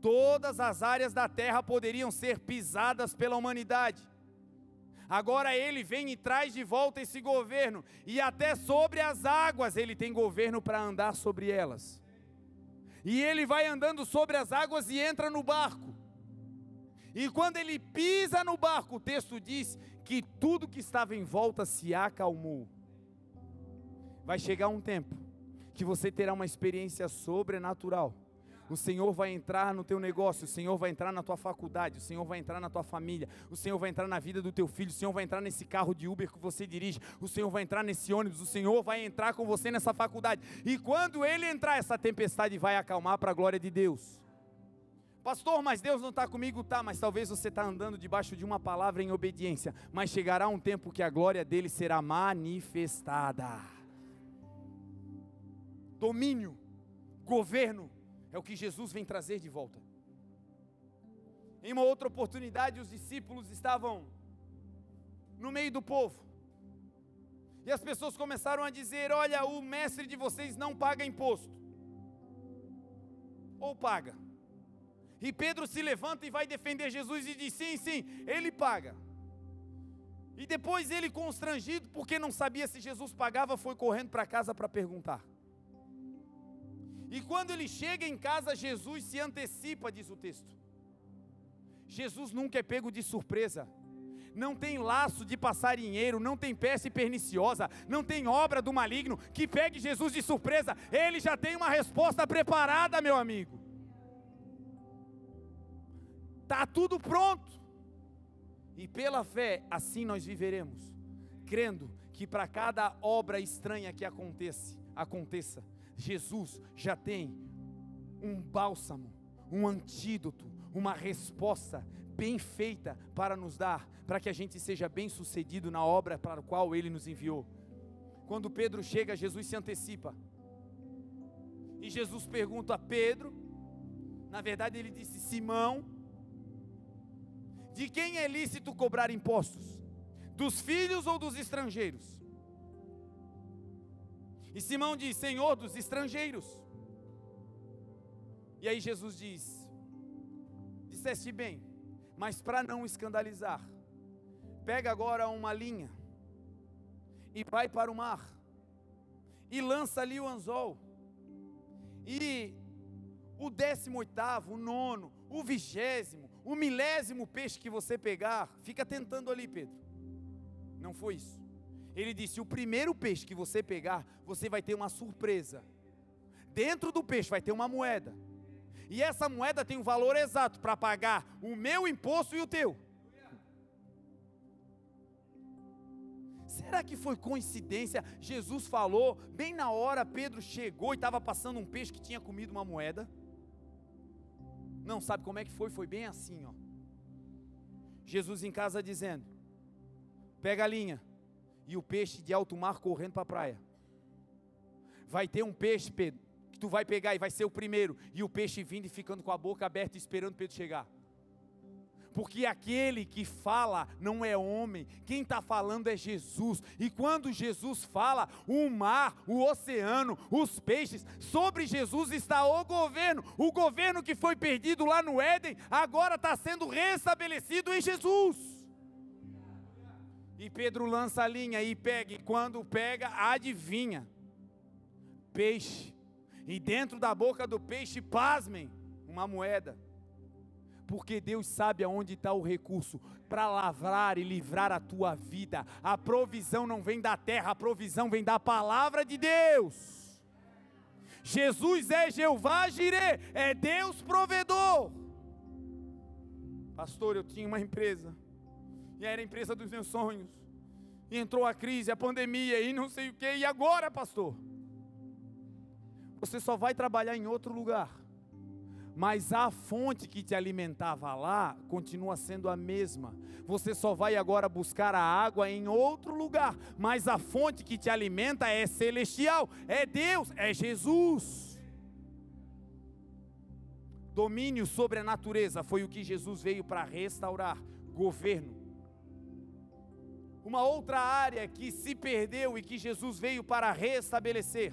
Todas 0.00 0.60
as 0.60 0.82
áreas 0.82 1.12
da 1.12 1.28
terra 1.28 1.62
poderiam 1.62 2.10
ser 2.10 2.38
pisadas 2.38 3.14
pela 3.14 3.36
humanidade. 3.36 4.04
Agora 5.08 5.56
ele 5.56 5.82
vem 5.82 6.10
e 6.10 6.16
traz 6.16 6.52
de 6.52 6.62
volta 6.62 7.00
esse 7.00 7.20
governo, 7.20 7.84
e 8.06 8.20
até 8.20 8.54
sobre 8.54 9.00
as 9.00 9.24
águas 9.24 9.76
ele 9.76 9.96
tem 9.96 10.12
governo 10.12 10.60
para 10.60 10.80
andar 10.80 11.14
sobre 11.14 11.50
elas. 11.50 12.02
E 13.04 13.22
ele 13.22 13.46
vai 13.46 13.66
andando 13.66 14.04
sobre 14.04 14.36
as 14.36 14.52
águas 14.52 14.90
e 14.90 14.98
entra 14.98 15.30
no 15.30 15.42
barco. 15.42 15.94
E 17.14 17.28
quando 17.30 17.56
ele 17.56 17.78
pisa 17.78 18.44
no 18.44 18.56
barco, 18.56 18.96
o 18.96 19.00
texto 19.00 19.40
diz 19.40 19.78
que 20.04 20.22
tudo 20.22 20.68
que 20.68 20.80
estava 20.80 21.16
em 21.16 21.24
volta 21.24 21.64
se 21.64 21.94
acalmou. 21.94 22.68
Vai 24.24 24.38
chegar 24.38 24.68
um 24.68 24.80
tempo 24.80 25.16
que 25.72 25.84
você 25.84 26.12
terá 26.12 26.34
uma 26.34 26.44
experiência 26.44 27.08
sobrenatural 27.08 28.14
o 28.68 28.76
Senhor 28.76 29.12
vai 29.12 29.30
entrar 29.30 29.74
no 29.74 29.84
teu 29.84 29.98
negócio, 29.98 30.44
o 30.44 30.48
Senhor 30.48 30.76
vai 30.76 30.90
entrar 30.90 31.12
na 31.12 31.22
tua 31.22 31.36
faculdade, 31.36 31.98
o 31.98 32.00
Senhor 32.00 32.24
vai 32.24 32.38
entrar 32.38 32.60
na 32.60 32.68
tua 32.68 32.82
família, 32.82 33.28
o 33.50 33.56
Senhor 33.56 33.78
vai 33.78 33.90
entrar 33.90 34.06
na 34.06 34.18
vida 34.18 34.42
do 34.42 34.52
teu 34.52 34.66
filho, 34.66 34.90
o 34.90 34.94
Senhor 34.94 35.12
vai 35.12 35.24
entrar 35.24 35.40
nesse 35.40 35.64
carro 35.64 35.94
de 35.94 36.08
Uber 36.08 36.30
que 36.30 36.38
você 36.38 36.66
dirige, 36.66 37.00
o 37.20 37.28
Senhor 37.28 37.50
vai 37.50 37.62
entrar 37.62 37.82
nesse 37.82 38.12
ônibus, 38.12 38.40
o 38.40 38.46
Senhor 38.46 38.82
vai 38.82 39.04
entrar 39.04 39.34
com 39.34 39.46
você 39.46 39.70
nessa 39.70 39.94
faculdade. 39.94 40.42
E 40.64 40.78
quando 40.78 41.24
ele 41.24 41.46
entrar, 41.46 41.78
essa 41.78 41.98
tempestade 41.98 42.58
vai 42.58 42.76
acalmar 42.76 43.18
para 43.18 43.30
a 43.30 43.34
glória 43.34 43.58
de 43.58 43.70
Deus. 43.70 44.20
Pastor, 45.22 45.62
mas 45.62 45.82
Deus 45.82 46.00
não 46.00 46.08
está 46.08 46.26
comigo, 46.26 46.64
tá, 46.64 46.82
mas 46.82 46.98
talvez 46.98 47.28
você 47.28 47.48
está 47.48 47.62
andando 47.62 47.98
debaixo 47.98 48.34
de 48.34 48.46
uma 48.46 48.58
palavra 48.58 49.02
em 49.02 49.12
obediência, 49.12 49.74
mas 49.92 50.08
chegará 50.08 50.48
um 50.48 50.58
tempo 50.58 50.90
que 50.90 51.02
a 51.02 51.10
glória 51.10 51.44
dele 51.44 51.68
será 51.68 52.00
manifestada. 52.00 53.60
Domínio, 55.98 56.56
governo, 57.26 57.90
é 58.32 58.38
o 58.38 58.42
que 58.42 58.56
Jesus 58.56 58.92
vem 58.92 59.04
trazer 59.04 59.38
de 59.38 59.48
volta. 59.48 59.80
Em 61.62 61.72
uma 61.72 61.82
outra 61.82 62.08
oportunidade, 62.08 62.80
os 62.80 62.88
discípulos 62.88 63.50
estavam 63.50 64.06
no 65.38 65.50
meio 65.50 65.70
do 65.70 65.82
povo. 65.82 66.18
E 67.66 67.72
as 67.72 67.82
pessoas 67.82 68.16
começaram 68.16 68.62
a 68.62 68.70
dizer: 68.70 69.10
Olha, 69.12 69.44
o 69.44 69.60
mestre 69.60 70.06
de 70.06 70.16
vocês 70.16 70.56
não 70.56 70.74
paga 70.74 71.04
imposto. 71.04 71.50
Ou 73.60 73.74
paga. 73.74 74.14
E 75.20 75.32
Pedro 75.32 75.66
se 75.66 75.82
levanta 75.82 76.24
e 76.26 76.30
vai 76.30 76.46
defender 76.46 76.90
Jesus 76.90 77.26
e 77.26 77.34
diz: 77.34 77.52
Sim, 77.52 77.76
sim, 77.76 78.04
ele 78.26 78.52
paga. 78.52 78.94
E 80.36 80.46
depois 80.46 80.90
ele, 80.90 81.10
constrangido, 81.10 81.88
porque 81.88 82.18
não 82.18 82.30
sabia 82.30 82.68
se 82.68 82.80
Jesus 82.80 83.12
pagava, 83.12 83.56
foi 83.56 83.74
correndo 83.74 84.10
para 84.10 84.24
casa 84.24 84.54
para 84.54 84.68
perguntar. 84.68 85.24
E 87.10 87.20
quando 87.20 87.50
ele 87.50 87.66
chega 87.66 88.06
em 88.06 88.16
casa, 88.16 88.54
Jesus 88.54 89.04
se 89.04 89.18
antecipa, 89.18 89.90
diz 89.90 90.10
o 90.10 90.16
texto. 90.16 90.54
Jesus 91.86 92.32
nunca 92.32 92.58
é 92.58 92.62
pego 92.62 92.90
de 92.90 93.02
surpresa. 93.02 93.66
Não 94.34 94.54
tem 94.54 94.78
laço 94.78 95.24
de 95.24 95.36
passarinheiro, 95.36 96.20
não 96.20 96.36
tem 96.36 96.54
peste 96.54 96.90
perniciosa, 96.90 97.68
não 97.88 98.04
tem 98.04 98.28
obra 98.28 98.62
do 98.62 98.72
maligno 98.72 99.18
que 99.32 99.48
pegue 99.48 99.80
Jesus 99.80 100.12
de 100.12 100.22
surpresa. 100.22 100.76
Ele 100.92 101.18
já 101.18 101.36
tem 101.36 101.56
uma 101.56 101.70
resposta 101.70 102.26
preparada, 102.26 103.00
meu 103.00 103.16
amigo. 103.16 103.58
Tá 106.46 106.66
tudo 106.66 107.00
pronto. 107.00 107.58
E 108.76 108.86
pela 108.86 109.24
fé, 109.24 109.62
assim 109.70 110.04
nós 110.04 110.24
viveremos, 110.24 110.94
crendo 111.44 111.90
que 112.12 112.26
para 112.26 112.46
cada 112.46 112.96
obra 113.02 113.40
estranha 113.40 113.92
que 113.92 114.04
aconteça, 114.04 114.78
aconteça, 114.94 115.64
Jesus 115.98 116.60
já 116.76 116.94
tem 116.94 117.36
um 118.22 118.40
bálsamo, 118.40 119.12
um 119.50 119.66
antídoto, 119.66 120.46
uma 120.72 120.94
resposta 120.94 121.84
bem 122.16 122.38
feita 122.38 122.96
para 123.14 123.36
nos 123.36 123.56
dar, 123.56 123.88
para 124.06 124.20
que 124.20 124.28
a 124.28 124.32
gente 124.32 124.58
seja 124.60 124.88
bem 124.88 125.08
sucedido 125.08 125.70
na 125.70 125.84
obra 125.84 126.16
para 126.16 126.40
a 126.40 126.42
qual 126.42 126.74
Ele 126.74 126.88
nos 126.88 127.08
enviou. 127.08 127.44
Quando 128.26 128.48
Pedro 128.48 128.82
chega, 128.82 129.16
Jesus 129.16 129.46
se 129.46 129.56
antecipa. 129.56 130.14
E 131.80 131.90
Jesus 131.90 132.26
pergunta 132.26 132.74
a 132.74 132.78
Pedro, 132.78 133.32
na 134.30 134.40
verdade 134.40 134.78
ele 134.78 134.90
disse: 134.90 135.18
Simão, 135.18 135.84
de 137.74 137.88
quem 137.88 138.18
é 138.18 138.28
lícito 138.28 138.74
cobrar 138.74 139.10
impostos? 139.10 139.80
Dos 140.36 140.60
filhos 140.60 141.06
ou 141.06 141.18
dos 141.18 141.36
estrangeiros? 141.36 142.17
E 144.54 144.60
Simão 144.60 144.96
diz: 144.96 145.16
Senhor 145.16 145.54
dos 145.56 145.76
estrangeiros. 145.76 146.46
E 148.60 148.68
aí 148.68 148.80
Jesus 148.80 149.16
diz: 149.16 149.68
Disseste 150.88 151.30
bem, 151.30 151.62
mas 152.16 152.40
para 152.40 152.62
não 152.62 152.84
escandalizar, 152.84 153.60
pega 154.64 154.90
agora 154.90 155.28
uma 155.28 155.52
linha 155.52 155.90
e 157.34 157.44
vai 157.44 157.68
para 157.68 157.90
o 157.90 157.94
mar 157.94 158.20
e 159.50 159.60
lança 159.60 160.00
ali 160.00 160.18
o 160.18 160.26
anzol. 160.26 160.76
E 162.06 162.54
o 163.38 163.50
décimo 163.50 163.98
oitavo, 163.98 164.54
o 164.54 164.58
nono, 164.58 165.12
o 165.28 165.42
vigésimo, 165.44 166.28
o 166.44 166.54
milésimo 166.54 167.26
peixe 167.26 167.60
que 167.60 167.70
você 167.70 167.96
pegar, 167.96 168.48
fica 168.62 168.84
tentando 168.84 169.30
ali, 169.30 169.46
Pedro. 169.46 169.76
Não 170.80 170.94
foi 170.94 171.16
isso. 171.16 171.38
Ele 172.00 172.14
disse: 172.14 172.40
o 172.40 172.46
primeiro 172.46 172.94
peixe 172.94 173.26
que 173.26 173.34
você 173.34 173.60
pegar, 173.60 174.06
você 174.24 174.48
vai 174.48 174.62
ter 174.62 174.74
uma 174.74 174.88
surpresa. 174.88 175.64
Dentro 176.54 176.92
do 176.92 177.02
peixe 177.02 177.28
vai 177.28 177.42
ter 177.42 177.50
uma 177.50 177.66
moeda. 177.66 178.14
E 178.88 179.02
essa 179.02 179.28
moeda 179.28 179.64
tem 179.64 179.76
um 179.76 179.82
valor 179.82 180.14
exato 180.16 180.60
para 180.60 180.76
pagar 180.76 181.26
o 181.42 181.56
meu 181.56 181.88
imposto 181.88 182.36
e 182.36 182.40
o 182.40 182.46
teu. 182.46 182.76
Será 186.46 186.82
que 186.84 186.96
foi 186.96 187.16
coincidência? 187.16 188.04
Jesus 188.20 188.66
falou, 188.66 189.16
bem 189.40 189.52
na 189.52 189.70
hora 189.70 190.06
Pedro 190.06 190.40
chegou 190.40 190.92
e 190.92 190.96
estava 190.96 191.20
passando 191.20 191.58
um 191.58 191.66
peixe 191.66 191.92
que 191.92 192.00
tinha 192.00 192.20
comido 192.20 192.50
uma 192.50 192.64
moeda. 192.64 193.08
Não, 194.84 195.00
sabe 195.00 195.24
como 195.24 195.38
é 195.38 195.44
que 195.44 195.52
foi? 195.52 195.68
Foi 195.68 195.86
bem 195.86 196.06
assim, 196.06 196.44
ó. 196.44 196.52
Jesus 198.04 198.42
em 198.42 198.52
casa 198.52 198.82
dizendo: 198.82 199.24
Pega 200.40 200.64
a 200.64 200.66
linha, 200.66 201.02
e 201.68 201.76
o 201.76 201.82
peixe 201.82 202.22
de 202.22 202.32
alto 202.32 202.56
mar 202.56 202.78
correndo 202.78 203.12
para 203.12 203.22
a 203.22 203.26
praia. 203.26 203.60
Vai 205.06 205.28
ter 205.28 205.42
um 205.44 205.52
peixe, 205.52 205.92
Pedro, 205.92 206.18
que 206.50 206.58
tu 206.58 206.68
vai 206.68 206.84
pegar 206.84 207.14
e 207.14 207.18
vai 207.18 207.30
ser 207.30 207.44
o 207.44 207.50
primeiro, 207.50 207.96
e 208.14 208.22
o 208.22 208.28
peixe 208.28 208.64
vindo 208.64 208.86
e 208.86 208.88
ficando 208.88 209.22
com 209.22 209.30
a 209.30 209.38
boca 209.38 209.66
aberta 209.66 209.96
esperando 209.96 210.34
Pedro 210.34 210.56
chegar. 210.56 210.86
porque 212.18 212.46
aquele 212.46 213.04
que 213.04 213.24
fala 213.24 213.86
não 214.00 214.24
é 214.24 214.36
homem, 214.36 214.88
quem 215.06 215.22
está 215.22 215.40
falando 215.40 215.86
é 215.86 215.96
Jesus. 215.96 216.60
E 216.76 216.90
quando 216.90 217.32
Jesus 217.32 217.84
fala, 217.84 218.28
o 218.44 218.68
mar, 218.68 219.14
o 219.24 219.40
oceano, 219.44 220.18
os 220.28 220.58
peixes, 220.58 221.06
sobre 221.20 221.64
Jesus 221.64 222.10
está 222.10 222.44
o 222.44 222.64
governo, 222.64 223.22
o 223.36 223.52
governo 223.52 224.02
que 224.02 224.16
foi 224.16 224.34
perdido 224.34 224.84
lá 224.84 225.00
no 225.00 225.20
Éden, 225.20 225.56
agora 225.70 226.16
está 226.16 226.36
sendo 226.36 226.66
restabelecido 226.66 227.72
em 227.72 227.80
Jesus. 227.80 228.36
E 230.38 230.48
Pedro 230.48 230.86
lança 230.86 231.22
a 231.22 231.28
linha 231.28 231.62
e 231.62 231.74
pega, 231.74 232.14
e 232.14 232.18
quando 232.18 232.64
pega, 232.64 233.08
adivinha: 233.08 234.06
peixe. 235.32 235.94
E 236.46 236.58
dentro 236.58 236.98
da 236.98 237.14
boca 237.14 237.46
do 237.46 237.58
peixe, 237.60 238.00
pasmem, 238.00 238.70
uma 239.06 239.26
moeda 239.26 239.76
porque 240.88 241.20
Deus 241.20 241.46
sabe 241.46 241.84
aonde 241.84 242.14
está 242.14 242.32
o 242.32 242.40
recurso 242.40 242.98
para 243.28 243.46
lavrar 243.46 244.16
e 244.16 244.24
livrar 244.24 244.72
a 244.72 244.80
tua 244.80 245.14
vida. 245.14 245.66
A 245.82 245.98
provisão 245.98 246.66
não 246.66 246.82
vem 246.82 246.98
da 246.98 247.14
terra, 247.14 247.50
a 247.50 247.54
provisão 247.54 248.08
vem 248.08 248.24
da 248.24 248.40
palavra 248.40 249.04
de 249.04 249.18
Deus. 249.18 250.18
Jesus 251.22 251.90
é 251.90 252.10
Jeová 252.10 252.70
Jireh, 252.70 253.20
é 253.34 253.52
Deus 253.52 254.00
provedor. 254.00 254.90
Pastor, 256.74 257.16
eu 257.16 257.22
tinha 257.22 257.46
uma 257.46 257.60
empresa, 257.60 258.16
e 259.00 259.06
era 259.06 259.20
a 259.20 259.24
empresa 259.24 259.54
dos 259.54 259.70
meus 259.70 259.86
sonhos, 259.86 260.28
e 261.10 261.18
entrou 261.18 261.44
a 261.46 261.54
crise, 261.54 261.90
a 261.90 261.96
pandemia, 261.96 262.60
e 262.60 262.72
não 262.72 262.88
sei 262.88 263.08
o 263.08 263.14
que, 263.14 263.36
e 263.36 263.44
agora, 263.44 263.90
pastor? 263.90 264.34
Você 266.20 266.40
só 266.40 266.56
vai 266.56 266.74
trabalhar 266.74 267.16
em 267.16 267.26
outro 267.26 267.52
lugar 267.52 267.90
mas 268.98 269.32
a 269.32 269.48
fonte 269.48 270.08
que 270.08 270.24
te 270.24 270.34
alimentava 270.34 271.14
lá 271.14 271.56
continua 271.68 272.16
sendo 272.16 272.48
a 272.48 272.56
mesma. 272.56 273.14
Você 273.46 273.72
só 273.72 273.94
vai 273.94 274.16
agora 274.16 274.48
buscar 274.48 274.92
a 274.92 275.00
água 275.00 275.48
em 275.48 275.68
outro 275.68 276.12
lugar, 276.16 276.56
mas 276.76 277.06
a 277.06 277.16
fonte 277.16 277.62
que 277.62 277.78
te 277.78 277.88
alimenta 277.88 278.48
é 278.48 278.66
celestial, 278.66 279.48
é 279.68 279.86
Deus, 279.86 280.32
é 280.34 280.52
Jesus. 280.52 281.60
Domínio 284.16 284.66
sobre 284.66 284.98
a 284.98 285.04
natureza 285.04 285.62
foi 285.62 285.84
o 285.84 285.88
que 285.88 286.02
Jesus 286.02 286.42
veio 286.42 286.64
para 286.64 286.82
restaurar 286.82 287.56
governo. 287.94 288.57
Uma 290.48 290.62
outra 290.62 290.98
área 290.98 291.46
que 291.46 291.70
se 291.70 291.94
perdeu 291.94 292.56
e 292.56 292.62
que 292.62 292.78
Jesus 292.78 293.18
veio 293.18 293.44
para 293.44 293.70
restabelecer 293.70 294.72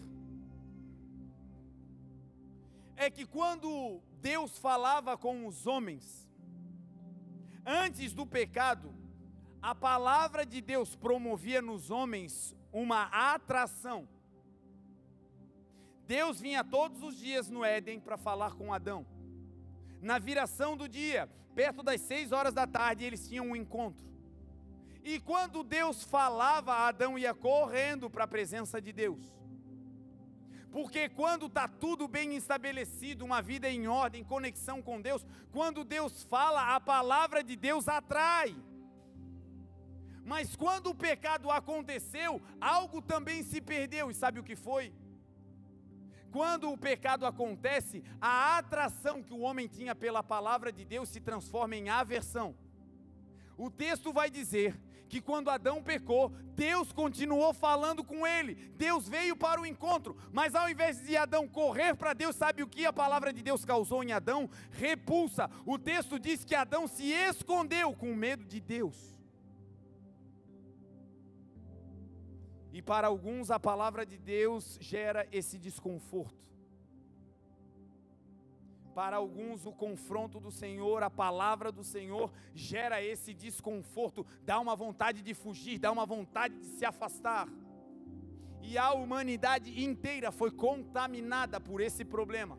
é 2.95 3.09
que 3.09 3.26
quando 3.26 3.99
Deus 4.21 4.57
falava 4.57 5.17
com 5.17 5.45
os 5.45 5.67
homens, 5.67 6.26
antes 7.65 8.13
do 8.13 8.26
pecado, 8.26 8.95
a 9.61 9.76
palavra 9.76 10.45
de 10.45 10.61
Deus 10.61 10.95
promovia 10.95 11.61
nos 11.61 11.91
homens 11.91 12.55
uma 12.71 13.34
atração. 13.34 14.07
Deus 16.07 16.39
vinha 16.39 16.63
todos 16.63 17.03
os 17.03 17.17
dias 17.17 17.49
no 17.49 17.65
Éden 17.65 17.99
para 17.99 18.15
falar 18.15 18.53
com 18.53 18.73
Adão. 18.73 19.05
Na 20.01 20.19
viração 20.19 20.78
do 20.78 20.88
dia, 20.88 21.30
perto 21.53 21.84
das 21.84 21.99
seis 21.99 22.32
horas 22.32 22.53
da 22.53 22.65
tarde, 22.65 23.03
eles 23.03 23.28
tinham 23.28 23.47
um 23.47 23.55
encontro. 23.57 24.14
E 25.06 25.20
quando 25.20 25.64
Deus 25.64 26.03
falava, 26.03 26.74
Adão 26.74 27.16
ia 27.16 27.32
correndo 27.32 28.10
para 28.10 28.24
a 28.24 28.28
presença 28.28 28.82
de 28.82 28.91
Deus. 28.91 29.24
Porque 30.72 31.08
quando 31.08 31.45
está 31.45 31.68
tudo 31.68 32.08
bem 32.08 32.36
estabelecido, 32.36 33.24
uma 33.24 33.39
vida 33.39 33.70
em 33.70 33.88
ordem, 33.88 34.24
conexão 34.24 34.82
com 34.82 34.99
Deus, 34.99 35.24
quando 35.51 35.84
Deus 35.84 36.24
fala, 36.24 36.76
a 36.76 36.80
palavra 36.82 37.43
de 37.43 37.56
Deus 37.56 37.88
atrai. 37.88 38.56
Mas 40.26 40.56
quando 40.56 40.88
o 40.88 40.95
pecado 40.95 41.51
aconteceu, 41.51 42.41
algo 42.60 42.99
também 42.99 43.43
se 43.43 43.62
perdeu, 43.62 44.10
e 44.10 44.16
sabe 44.16 44.39
o 44.39 44.43
que 44.43 44.56
foi? 44.56 44.91
Quando 46.32 46.72
o 46.72 46.78
pecado 46.78 47.28
acontece, 47.28 48.03
a 48.20 48.58
atração 48.58 49.22
que 49.22 49.34
o 49.34 49.41
homem 49.41 49.68
tinha 49.68 49.93
pela 49.93 50.24
palavra 50.24 50.72
de 50.72 50.84
Deus 50.84 51.10
se 51.10 51.22
transforma 51.22 51.76
em 51.76 51.89
aversão. 51.89 52.56
O 53.56 53.70
texto 53.70 54.12
vai 54.12 54.32
dizer 54.32 54.76
que 55.16 55.22
quando 55.22 55.49
Adão 55.49 55.82
pecou, 55.82 56.30
Deus 56.57 56.91
continuou 56.91 57.53
falando 57.53 58.03
com 58.03 58.28
ele. 58.28 58.55
Deus 58.76 59.07
veio 59.07 59.34
para 59.34 59.61
o 59.61 59.66
encontro, 59.66 60.18
mas 60.34 60.53
ao 60.53 60.70
invés 60.70 61.01
de 61.05 61.16
Adão 61.16 61.47
correr 61.47 61.95
para 61.95 62.11
Deus, 62.11 62.36
sabe 62.36 62.61
o 62.61 62.68
que 62.68 62.86
a 62.86 62.91
palavra 62.91 63.32
de 63.32 63.41
Deus 63.41 63.63
causou 63.63 64.03
em 64.03 64.11
Adão? 64.11 64.49
Repulsa. 64.72 65.49
O 65.66 65.80
texto 65.80 66.20
diz 66.20 66.43
que 66.43 66.53
Adão 66.53 66.86
se 66.86 67.13
escondeu 67.13 67.93
com 67.93 68.13
medo 68.13 68.43
de 68.43 68.59
Deus. 68.59 68.97
E 72.74 72.82
para 72.82 73.07
alguns 73.07 73.49
a 73.49 73.57
palavra 73.57 74.05
de 74.05 74.18
Deus 74.18 74.78
gera 74.82 75.26
esse 75.32 75.57
desconforto. 75.57 76.55
Para 78.96 79.18
alguns, 79.18 79.66
o 79.66 79.74
confronto 79.74 80.39
do 80.39 80.50
Senhor, 80.50 81.04
a 81.04 81.10
palavra 81.10 81.70
do 81.70 81.84
Senhor, 81.84 82.32
gera 82.54 83.04
esse 83.04 83.34
desconforto, 83.34 84.26
dá 84.46 84.58
uma 84.58 84.74
vontade 84.74 85.22
de 85.22 85.34
fugir, 85.34 85.78
dá 85.78 85.91
uma 85.91 86.06
vontade 86.06 86.58
de 86.58 86.66
se 86.66 86.86
afastar. 86.86 87.46
E 88.62 88.78
a 88.78 88.93
humanidade 88.93 89.84
inteira 89.84 90.32
foi 90.32 90.50
contaminada 90.50 91.60
por 91.60 91.82
esse 91.82 92.06
problema. 92.06 92.58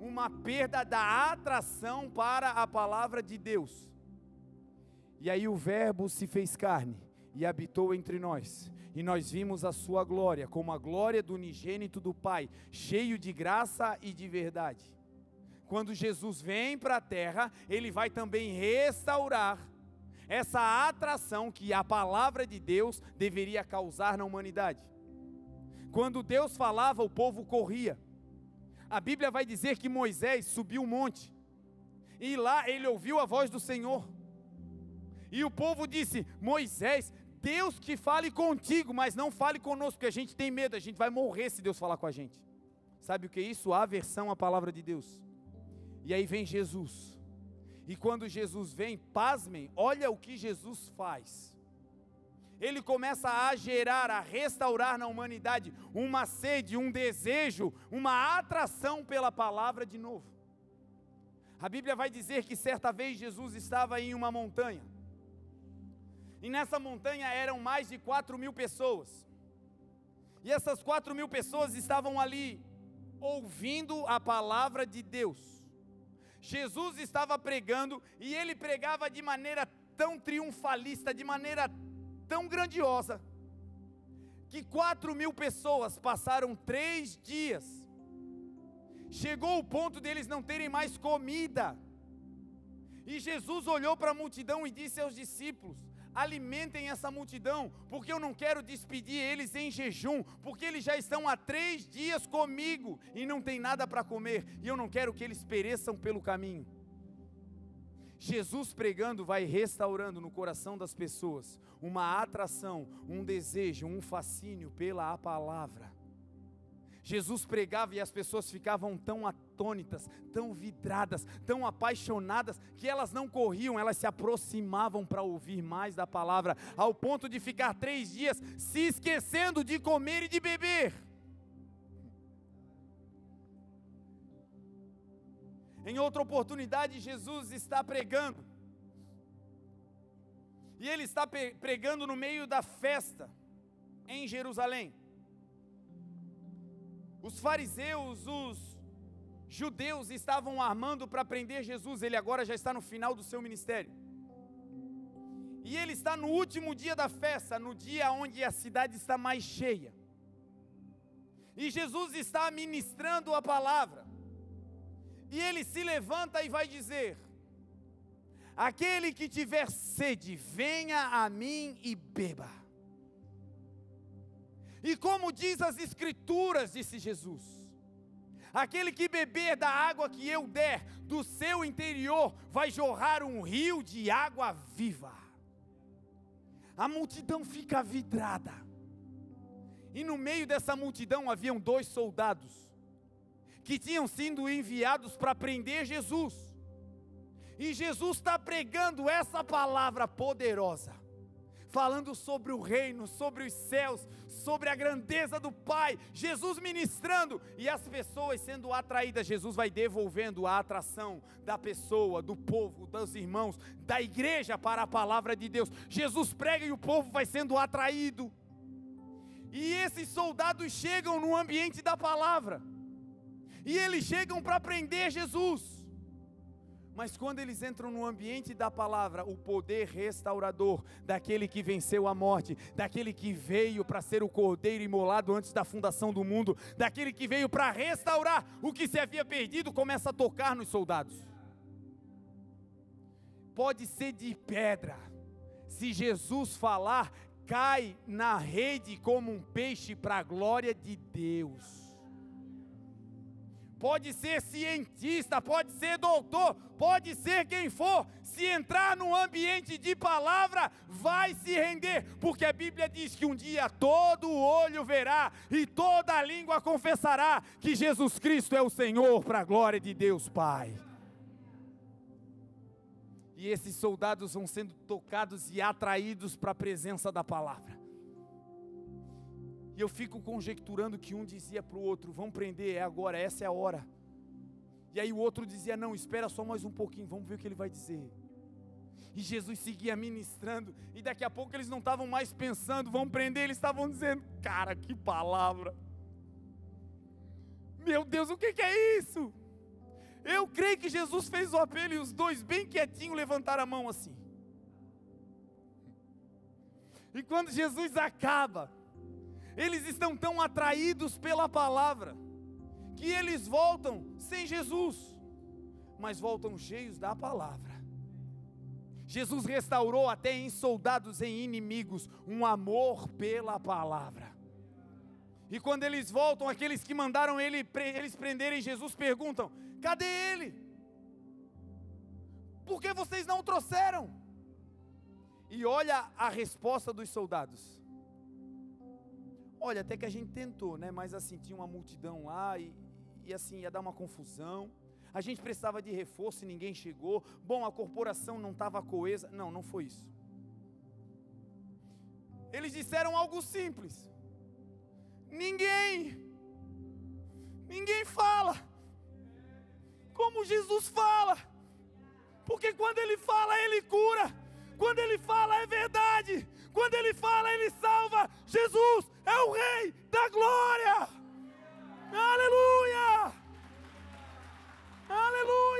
Uma 0.00 0.30
perda 0.30 0.82
da 0.84 1.30
atração 1.30 2.10
para 2.10 2.52
a 2.52 2.66
palavra 2.66 3.22
de 3.22 3.36
Deus. 3.36 3.86
E 5.20 5.28
aí 5.28 5.46
o 5.46 5.54
Verbo 5.54 6.08
se 6.08 6.26
fez 6.26 6.56
carne 6.56 7.11
e 7.34 7.44
habitou 7.46 7.94
entre 7.94 8.18
nós 8.18 8.70
e 8.94 9.02
nós 9.02 9.30
vimos 9.30 9.64
a 9.64 9.72
sua 9.72 10.04
glória, 10.04 10.46
como 10.46 10.72
a 10.72 10.78
glória 10.78 11.22
do 11.22 11.34
unigênito 11.34 12.00
do 12.00 12.12
Pai, 12.12 12.48
cheio 12.70 13.18
de 13.18 13.32
graça 13.32 13.96
e 14.02 14.12
de 14.12 14.28
verdade. 14.28 14.84
Quando 15.66 15.94
Jesus 15.94 16.42
vem 16.42 16.76
para 16.76 16.96
a 16.96 17.00
terra, 17.00 17.50
ele 17.68 17.90
vai 17.90 18.10
também 18.10 18.52
restaurar 18.52 19.66
essa 20.28 20.86
atração 20.88 21.50
que 21.50 21.72
a 21.72 21.82
palavra 21.82 22.46
de 22.46 22.60
Deus 22.60 23.02
deveria 23.16 23.64
causar 23.64 24.18
na 24.18 24.24
humanidade. 24.24 24.80
Quando 25.90 26.22
Deus 26.22 26.56
falava, 26.56 27.02
o 27.02 27.08
povo 27.08 27.44
corria. 27.44 27.98
A 28.90 29.00
Bíblia 29.00 29.30
vai 29.30 29.46
dizer 29.46 29.78
que 29.78 29.88
Moisés 29.88 30.44
subiu 30.46 30.82
um 30.82 30.86
monte, 30.86 31.32
e 32.20 32.36
lá 32.36 32.68
ele 32.68 32.86
ouviu 32.86 33.18
a 33.18 33.24
voz 33.24 33.48
do 33.48 33.58
Senhor. 33.58 34.06
E 35.30 35.42
o 35.44 35.50
povo 35.50 35.86
disse: 35.86 36.26
Moisés, 36.40 37.10
Deus 37.42 37.78
que 37.78 37.96
fale 37.96 38.30
contigo, 38.30 38.94
mas 38.94 39.14
não 39.14 39.30
fale 39.30 39.58
conosco, 39.58 39.94
porque 39.94 40.06
a 40.06 40.18
gente 40.18 40.34
tem 40.34 40.50
medo, 40.50 40.76
a 40.76 40.78
gente 40.78 40.96
vai 40.96 41.10
morrer 41.10 41.50
se 41.50 41.60
Deus 41.60 41.78
falar 41.78 41.96
com 41.96 42.06
a 42.06 42.12
gente. 42.12 42.40
Sabe 43.00 43.26
o 43.26 43.30
que 43.30 43.40
é 43.40 43.42
isso? 43.42 43.72
A 43.72 43.82
aversão 43.82 44.30
à 44.30 44.36
palavra 44.36 44.70
de 44.70 44.80
Deus. 44.80 45.20
E 46.04 46.14
aí 46.14 46.24
vem 46.24 46.46
Jesus. 46.46 47.18
E 47.86 47.96
quando 47.96 48.28
Jesus 48.28 48.72
vem, 48.72 48.96
pasmem, 48.96 49.70
olha 49.76 50.10
o 50.10 50.16
que 50.16 50.36
Jesus 50.36 50.88
faz. 50.96 51.52
Ele 52.60 52.80
começa 52.80 53.28
a 53.28 53.56
gerar, 53.56 54.08
a 54.08 54.20
restaurar 54.20 54.96
na 54.96 55.08
humanidade 55.08 55.74
uma 55.92 56.26
sede, 56.26 56.76
um 56.76 56.92
desejo, 56.92 57.72
uma 57.90 58.38
atração 58.38 59.04
pela 59.04 59.32
palavra 59.32 59.84
de 59.84 59.98
novo. 59.98 60.24
A 61.60 61.68
Bíblia 61.68 61.96
vai 61.96 62.08
dizer 62.08 62.44
que 62.44 62.54
certa 62.54 62.92
vez 62.92 63.18
Jesus 63.18 63.56
estava 63.56 64.00
em 64.00 64.14
uma 64.14 64.30
montanha. 64.30 64.82
E 66.42 66.50
nessa 66.50 66.78
montanha 66.78 67.28
eram 67.28 67.58
mais 67.60 67.88
de 67.88 67.98
4 67.98 68.36
mil 68.36 68.52
pessoas. 68.52 69.08
E 70.42 70.50
essas 70.50 70.82
4 70.82 71.14
mil 71.14 71.28
pessoas 71.28 71.74
estavam 71.74 72.18
ali, 72.18 72.60
ouvindo 73.20 74.04
a 74.08 74.18
palavra 74.18 74.84
de 74.84 75.02
Deus. 75.02 75.40
Jesus 76.40 76.98
estava 76.98 77.38
pregando 77.38 78.02
e 78.18 78.34
ele 78.34 78.56
pregava 78.56 79.08
de 79.08 79.22
maneira 79.22 79.64
tão 79.96 80.18
triunfalista, 80.18 81.14
de 81.14 81.22
maneira 81.22 81.70
tão 82.28 82.48
grandiosa, 82.48 83.20
que 84.50 84.64
4 84.64 85.14
mil 85.14 85.32
pessoas 85.32 85.96
passaram 85.96 86.56
três 86.56 87.16
dias. 87.22 87.64
Chegou 89.10 89.58
o 89.58 89.64
ponto 89.64 90.00
deles 90.00 90.26
não 90.26 90.42
terem 90.42 90.68
mais 90.68 90.98
comida. 90.98 91.78
E 93.06 93.20
Jesus 93.20 93.68
olhou 93.68 93.96
para 93.96 94.10
a 94.10 94.14
multidão 94.14 94.66
e 94.66 94.70
disse 94.70 95.00
aos 95.00 95.14
discípulos: 95.14 95.91
alimentem 96.14 96.90
essa 96.90 97.10
multidão, 97.10 97.72
porque 97.88 98.12
eu 98.12 98.18
não 98.18 98.34
quero 98.34 98.62
despedir 98.62 99.20
eles 99.20 99.54
em 99.54 99.70
jejum, 99.70 100.22
porque 100.42 100.64
eles 100.64 100.84
já 100.84 100.96
estão 100.96 101.28
há 101.28 101.36
três 101.36 101.88
dias 101.88 102.26
comigo 102.26 102.98
e 103.14 103.26
não 103.26 103.40
tem 103.40 103.58
nada 103.58 103.86
para 103.86 104.04
comer, 104.04 104.44
e 104.62 104.68
eu 104.68 104.76
não 104.76 104.88
quero 104.88 105.14
que 105.14 105.24
eles 105.24 105.42
pereçam 105.44 105.96
pelo 105.96 106.20
caminho. 106.20 106.66
Jesus 108.18 108.72
pregando 108.72 109.24
vai 109.24 109.44
restaurando 109.44 110.20
no 110.20 110.30
coração 110.30 110.78
das 110.78 110.94
pessoas 110.94 111.58
uma 111.80 112.22
atração, 112.22 112.86
um 113.08 113.24
desejo, 113.24 113.86
um 113.86 114.00
fascínio 114.00 114.70
pela 114.70 115.18
palavra. 115.18 115.92
Jesus 117.02 117.44
pregava 117.44 117.94
e 117.94 118.00
as 118.00 118.12
pessoas 118.12 118.50
ficavam 118.50 118.96
tão 118.96 119.26
atônitas, 119.26 120.08
tão 120.32 120.54
vidradas, 120.54 121.26
tão 121.44 121.66
apaixonadas, 121.66 122.60
que 122.76 122.88
elas 122.88 123.12
não 123.12 123.28
corriam, 123.28 123.78
elas 123.78 123.96
se 123.96 124.06
aproximavam 124.06 125.04
para 125.04 125.20
ouvir 125.20 125.62
mais 125.62 125.96
da 125.96 126.06
palavra, 126.06 126.56
ao 126.76 126.94
ponto 126.94 127.28
de 127.28 127.40
ficar 127.40 127.74
três 127.74 128.12
dias 128.12 128.40
se 128.56 128.80
esquecendo 128.80 129.64
de 129.64 129.80
comer 129.80 130.24
e 130.24 130.28
de 130.28 130.38
beber. 130.38 130.94
Em 135.84 135.98
outra 135.98 136.22
oportunidade, 136.22 137.00
Jesus 137.00 137.50
está 137.50 137.82
pregando, 137.82 138.44
e 140.78 140.88
ele 140.88 141.02
está 141.02 141.26
pregando 141.26 142.06
no 142.06 142.14
meio 142.14 142.46
da 142.46 142.62
festa 142.62 143.28
em 144.06 144.28
Jerusalém. 144.28 144.94
Os 147.22 147.38
fariseus, 147.38 148.26
os 148.26 148.58
judeus 149.48 150.10
estavam 150.10 150.60
armando 150.60 151.06
para 151.06 151.24
prender 151.24 151.62
Jesus, 151.62 152.02
ele 152.02 152.16
agora 152.16 152.44
já 152.44 152.54
está 152.54 152.74
no 152.74 152.80
final 152.80 153.14
do 153.14 153.22
seu 153.22 153.40
ministério. 153.40 153.92
E 155.64 155.76
ele 155.76 155.92
está 155.92 156.16
no 156.16 156.28
último 156.28 156.74
dia 156.74 156.96
da 156.96 157.08
festa, 157.08 157.58
no 157.58 157.74
dia 157.74 158.10
onde 158.10 158.42
a 158.42 158.50
cidade 158.50 158.96
está 158.96 159.16
mais 159.16 159.44
cheia. 159.44 159.94
E 161.56 161.70
Jesus 161.70 162.14
está 162.14 162.50
ministrando 162.50 163.34
a 163.34 163.40
palavra. 163.40 164.04
E 165.30 165.38
ele 165.38 165.62
se 165.64 165.84
levanta 165.84 166.42
e 166.42 166.48
vai 166.48 166.66
dizer: 166.66 167.16
Aquele 168.56 169.12
que 169.12 169.28
tiver 169.28 169.70
sede, 169.70 170.34
venha 170.34 171.08
a 171.22 171.30
mim 171.30 171.78
e 171.82 171.94
beba. 171.94 172.61
E 174.82 174.96
como 174.96 175.32
diz 175.32 175.62
as 175.62 175.78
Escrituras, 175.78 176.72
disse 176.72 176.98
Jesus: 176.98 177.42
Aquele 178.52 178.92
que 178.92 179.08
beber 179.08 179.56
da 179.56 179.68
água 179.68 180.10
que 180.10 180.28
eu 180.28 180.46
der, 180.46 180.84
do 181.02 181.22
seu 181.22 181.64
interior 181.64 182.34
vai 182.50 182.70
jorrar 182.70 183.22
um 183.22 183.40
rio 183.42 183.82
de 183.82 184.10
água 184.10 184.52
viva. 184.74 185.12
A 186.76 186.88
multidão 186.88 187.44
fica 187.44 187.82
vidrada. 187.82 188.52
E 189.94 190.02
no 190.02 190.18
meio 190.18 190.46
dessa 190.46 190.74
multidão 190.74 191.30
haviam 191.30 191.60
dois 191.60 191.86
soldados 191.86 192.52
que 193.62 193.78
tinham 193.78 194.08
sido 194.08 194.48
enviados 194.48 195.16
para 195.16 195.34
prender 195.34 195.84
Jesus. 195.84 196.34
E 197.58 197.72
Jesus 197.72 198.16
está 198.16 198.38
pregando 198.38 199.08
essa 199.08 199.44
palavra 199.44 200.08
poderosa 200.08 201.02
falando 201.72 202.14
sobre 202.14 202.52
o 202.52 202.60
reino, 202.60 203.06
sobre 203.06 203.44
os 203.44 203.52
céus, 203.52 204.06
sobre 204.42 204.68
a 204.68 204.74
grandeza 204.74 205.40
do 205.40 205.50
Pai, 205.50 205.98
Jesus 206.12 206.58
ministrando 206.58 207.40
e 207.56 207.68
as 207.68 207.86
pessoas 207.88 208.40
sendo 208.40 208.72
atraídas. 208.72 209.26
Jesus 209.26 209.56
vai 209.56 209.70
devolvendo 209.70 210.46
a 210.46 210.58
atração 210.58 211.22
da 211.44 211.56
pessoa, 211.56 212.20
do 212.20 212.36
povo, 212.36 212.86
dos 212.86 213.14
irmãos, 213.14 213.58
da 213.86 214.00
igreja 214.00 214.58
para 214.58 214.82
a 214.82 214.86
palavra 214.86 215.34
de 215.34 215.48
Deus. 215.48 215.70
Jesus 215.88 216.32
prega 216.32 216.66
e 216.66 216.72
o 216.72 216.78
povo 216.78 217.10
vai 217.10 217.24
sendo 217.24 217.56
atraído. 217.56 218.30
E 219.52 219.72
esses 219.74 220.08
soldados 220.08 220.72
chegam 220.72 221.20
no 221.20 221.36
ambiente 221.36 221.82
da 221.82 221.94
palavra, 221.94 222.62
e 223.66 223.76
eles 223.76 224.04
chegam 224.04 224.42
para 224.42 224.58
prender 224.58 225.10
Jesus. 225.10 225.71
Mas 226.94 227.16
quando 227.16 227.38
eles 227.38 227.62
entram 227.62 227.90
no 227.90 228.04
ambiente 228.04 228.52
da 228.52 228.70
palavra, 228.70 229.24
o 229.24 229.36
poder 229.36 229.88
restaurador 229.88 230.84
daquele 231.04 231.48
que 231.48 231.62
venceu 231.62 232.06
a 232.06 232.14
morte, 232.14 232.56
daquele 232.76 233.12
que 233.12 233.32
veio 233.32 233.84
para 233.84 234.02
ser 234.02 234.22
o 234.22 234.28
cordeiro 234.28 234.84
imolado 234.84 235.34
antes 235.34 235.52
da 235.52 235.64
fundação 235.64 236.12
do 236.12 236.22
mundo, 236.22 236.56
daquele 236.76 237.12
que 237.12 237.26
veio 237.26 237.48
para 237.48 237.70
restaurar 237.70 238.46
o 238.60 238.72
que 238.72 238.86
se 238.86 238.98
havia 238.98 239.24
perdido, 239.24 239.72
começa 239.72 240.10
a 240.10 240.12
tocar 240.12 240.54
nos 240.54 240.68
soldados. 240.68 241.14
Pode 243.54 243.86
ser 243.86 244.12
de 244.12 244.34
pedra, 244.34 244.98
se 245.68 245.92
Jesus 245.92 246.56
falar, 246.56 247.10
cai 247.46 247.96
na 248.06 248.36
rede 248.36 248.98
como 248.98 249.32
um 249.32 249.42
peixe 249.42 249.94
para 249.94 250.16
a 250.16 250.22
glória 250.22 250.74
de 250.74 250.96
Deus 250.96 251.81
pode 253.82 254.12
ser 254.12 254.40
cientista, 254.40 255.42
pode 255.42 255.72
ser 255.72 255.98
doutor, 255.98 256.54
pode 256.78 257.16
ser 257.16 257.44
quem 257.46 257.68
for, 257.68 258.06
se 258.22 258.46
entrar 258.46 258.96
no 258.96 259.12
ambiente 259.12 259.76
de 259.76 259.96
palavra, 259.96 260.70
vai 260.86 261.34
se 261.34 261.52
render, 261.54 262.06
porque 262.20 262.44
a 262.44 262.52
Bíblia 262.52 262.88
diz 262.88 263.16
que 263.16 263.26
um 263.26 263.34
dia 263.34 263.68
todo 263.68 264.30
olho 264.30 264.84
verá 264.84 265.32
e 265.50 265.66
toda 265.66 266.22
língua 266.22 266.60
confessará 266.60 267.42
que 267.60 267.74
Jesus 267.74 268.20
Cristo 268.20 268.54
é 268.54 268.62
o 268.62 268.70
Senhor, 268.70 269.24
para 269.24 269.40
a 269.40 269.44
glória 269.44 269.80
de 269.80 269.92
Deus 269.92 270.28
Pai. 270.28 270.72
E 273.36 273.48
esses 273.48 273.74
soldados 273.74 274.34
vão 274.34 274.46
sendo 274.46 274.72
tocados 274.86 275.50
e 275.50 275.60
atraídos 275.60 276.36
para 276.36 276.52
a 276.52 276.54
presença 276.54 277.10
da 277.10 277.24
palavra. 277.24 277.81
E 279.76 279.80
eu 279.80 279.88
fico 279.88 280.20
conjecturando 280.20 280.98
que 280.98 281.14
um 281.14 281.24
dizia 281.24 281.62
para 281.62 281.76
o 281.76 281.80
outro: 281.80 282.12
vamos 282.12 282.32
prender, 282.32 282.76
é 282.76 282.82
agora, 282.82 283.18
essa 283.18 283.44
é 283.44 283.46
a 283.46 283.52
hora. 283.52 283.86
E 284.94 285.00
aí 285.00 285.12
o 285.12 285.16
outro 285.16 285.46
dizia: 285.46 285.76
não, 285.76 285.94
espera 285.94 286.28
só 286.28 286.44
mais 286.44 286.64
um 286.64 286.70
pouquinho, 286.70 287.06
vamos 287.06 287.26
ver 287.26 287.36
o 287.36 287.38
que 287.38 287.48
ele 287.48 287.54
vai 287.54 287.70
dizer. 287.70 288.10
E 289.14 289.20
Jesus 289.20 289.58
seguia 289.58 289.94
ministrando, 289.94 290.74
e 290.94 291.02
daqui 291.02 291.22
a 291.22 291.28
pouco 291.30 291.54
eles 291.54 291.68
não 291.68 291.78
estavam 291.78 292.06
mais 292.06 292.32
pensando, 292.32 292.90
vamos 292.90 293.10
prender, 293.10 293.44
eles 293.44 293.56
estavam 293.56 293.88
dizendo: 293.88 294.22
cara, 294.42 294.74
que 294.74 294.94
palavra. 294.94 295.74
Meu 297.78 298.04
Deus, 298.04 298.30
o 298.30 298.36
que, 298.36 298.52
que 298.52 298.62
é 298.62 298.98
isso? 298.98 299.32
Eu 300.24 300.46
creio 300.46 300.78
que 300.78 300.88
Jesus 300.88 301.28
fez 301.28 301.52
o 301.52 301.58
apelo 301.58 301.94
e 301.94 301.98
os 301.98 302.12
dois, 302.12 302.42
bem 302.42 302.66
quietinhos, 302.66 303.16
levantaram 303.16 303.62
a 303.62 303.66
mão 303.66 303.88
assim. 303.88 304.14
E 307.14 307.22
quando 307.22 307.50
Jesus 307.50 307.96
acaba, 307.96 308.70
eles 309.56 309.86
estão 309.86 310.16
tão 310.16 310.40
atraídos 310.40 311.18
pela 311.18 311.48
palavra, 311.48 312.16
que 312.96 313.06
eles 313.06 313.46
voltam 313.46 314.06
sem 314.18 314.46
Jesus, 314.46 314.96
mas 315.98 316.20
voltam 316.20 316.58
cheios 316.58 316.98
da 316.98 317.14
palavra. 317.14 317.72
Jesus 319.06 319.44
restaurou 319.44 320.08
até 320.08 320.32
em 320.32 320.48
soldados, 320.48 321.20
em 321.20 321.40
inimigos, 321.40 322.08
um 322.26 322.46
amor 322.46 323.08
pela 323.08 323.60
palavra. 323.60 324.32
E 325.50 325.60
quando 325.60 325.82
eles 325.82 326.10
voltam, 326.10 326.48
aqueles 326.48 326.82
que 326.82 326.94
mandaram 326.94 327.38
ele, 327.38 327.66
eles 327.94 328.16
prenderem 328.16 328.62
Jesus 328.62 328.94
perguntam: 328.94 329.52
cadê 329.82 330.06
ele? 330.32 330.54
Por 332.64 332.80
que 332.80 332.94
vocês 332.94 333.26
não 333.26 333.40
o 333.40 333.42
trouxeram? 333.42 334.10
E 335.50 335.66
olha 335.66 336.10
a 336.16 336.30
resposta 336.30 336.90
dos 336.90 337.10
soldados. 337.10 337.81
Olha, 339.68 339.80
até 339.82 339.96
que 339.96 340.04
a 340.04 340.14
gente 340.16 340.30
tentou, 340.32 340.76
né? 340.76 340.90
Mas 340.90 341.14
assim, 341.14 341.38
tinha 341.38 341.56
uma 341.56 341.68
multidão 341.74 342.24
lá 342.24 342.58
e, 342.58 342.74
e 343.24 343.32
assim, 343.32 343.60
ia 343.60 343.70
dar 343.70 343.80
uma 343.80 343.92
confusão. 343.92 344.60
A 345.14 345.20
gente 345.20 345.40
precisava 345.40 345.80
de 345.86 345.92
reforço 345.92 346.44
e 346.44 346.50
ninguém 346.52 346.74
chegou. 346.74 347.22
Bom, 347.44 347.64
a 347.64 347.70
corporação 347.70 348.38
não 348.38 348.50
estava 348.50 348.82
coesa. 348.82 349.28
Não, 349.30 349.50
não 349.56 349.62
foi 349.62 349.84
isso. 349.84 350.04
Eles 352.52 352.72
disseram 352.72 353.16
algo 353.16 353.40
simples. 353.40 353.94
Ninguém, 355.30 355.94
ninguém 357.68 358.04
fala 358.04 358.54
como 360.12 360.44
Jesus 360.44 360.88
fala. 360.88 361.36
Porque 362.44 362.72
quando 362.72 362.98
ele 362.98 363.16
fala, 363.16 363.58
ele 363.64 363.82
cura. 363.82 364.26
Quando 364.76 364.98
ele 364.98 365.18
fala, 365.18 365.54
é 365.62 365.66
verdade. 365.66 366.34
Quando 366.72 366.94
ele 366.94 367.14
fala, 367.14 367.52
ele 367.54 367.70
salva. 367.70 368.28
Jesus 368.52 369.10
é 369.24 369.38
o 369.44 369.52
Rei 369.52 369.94
da 370.10 370.28
glória. 370.28 371.08
Aleluia! 372.12 373.32
Aleluia! 375.08 375.71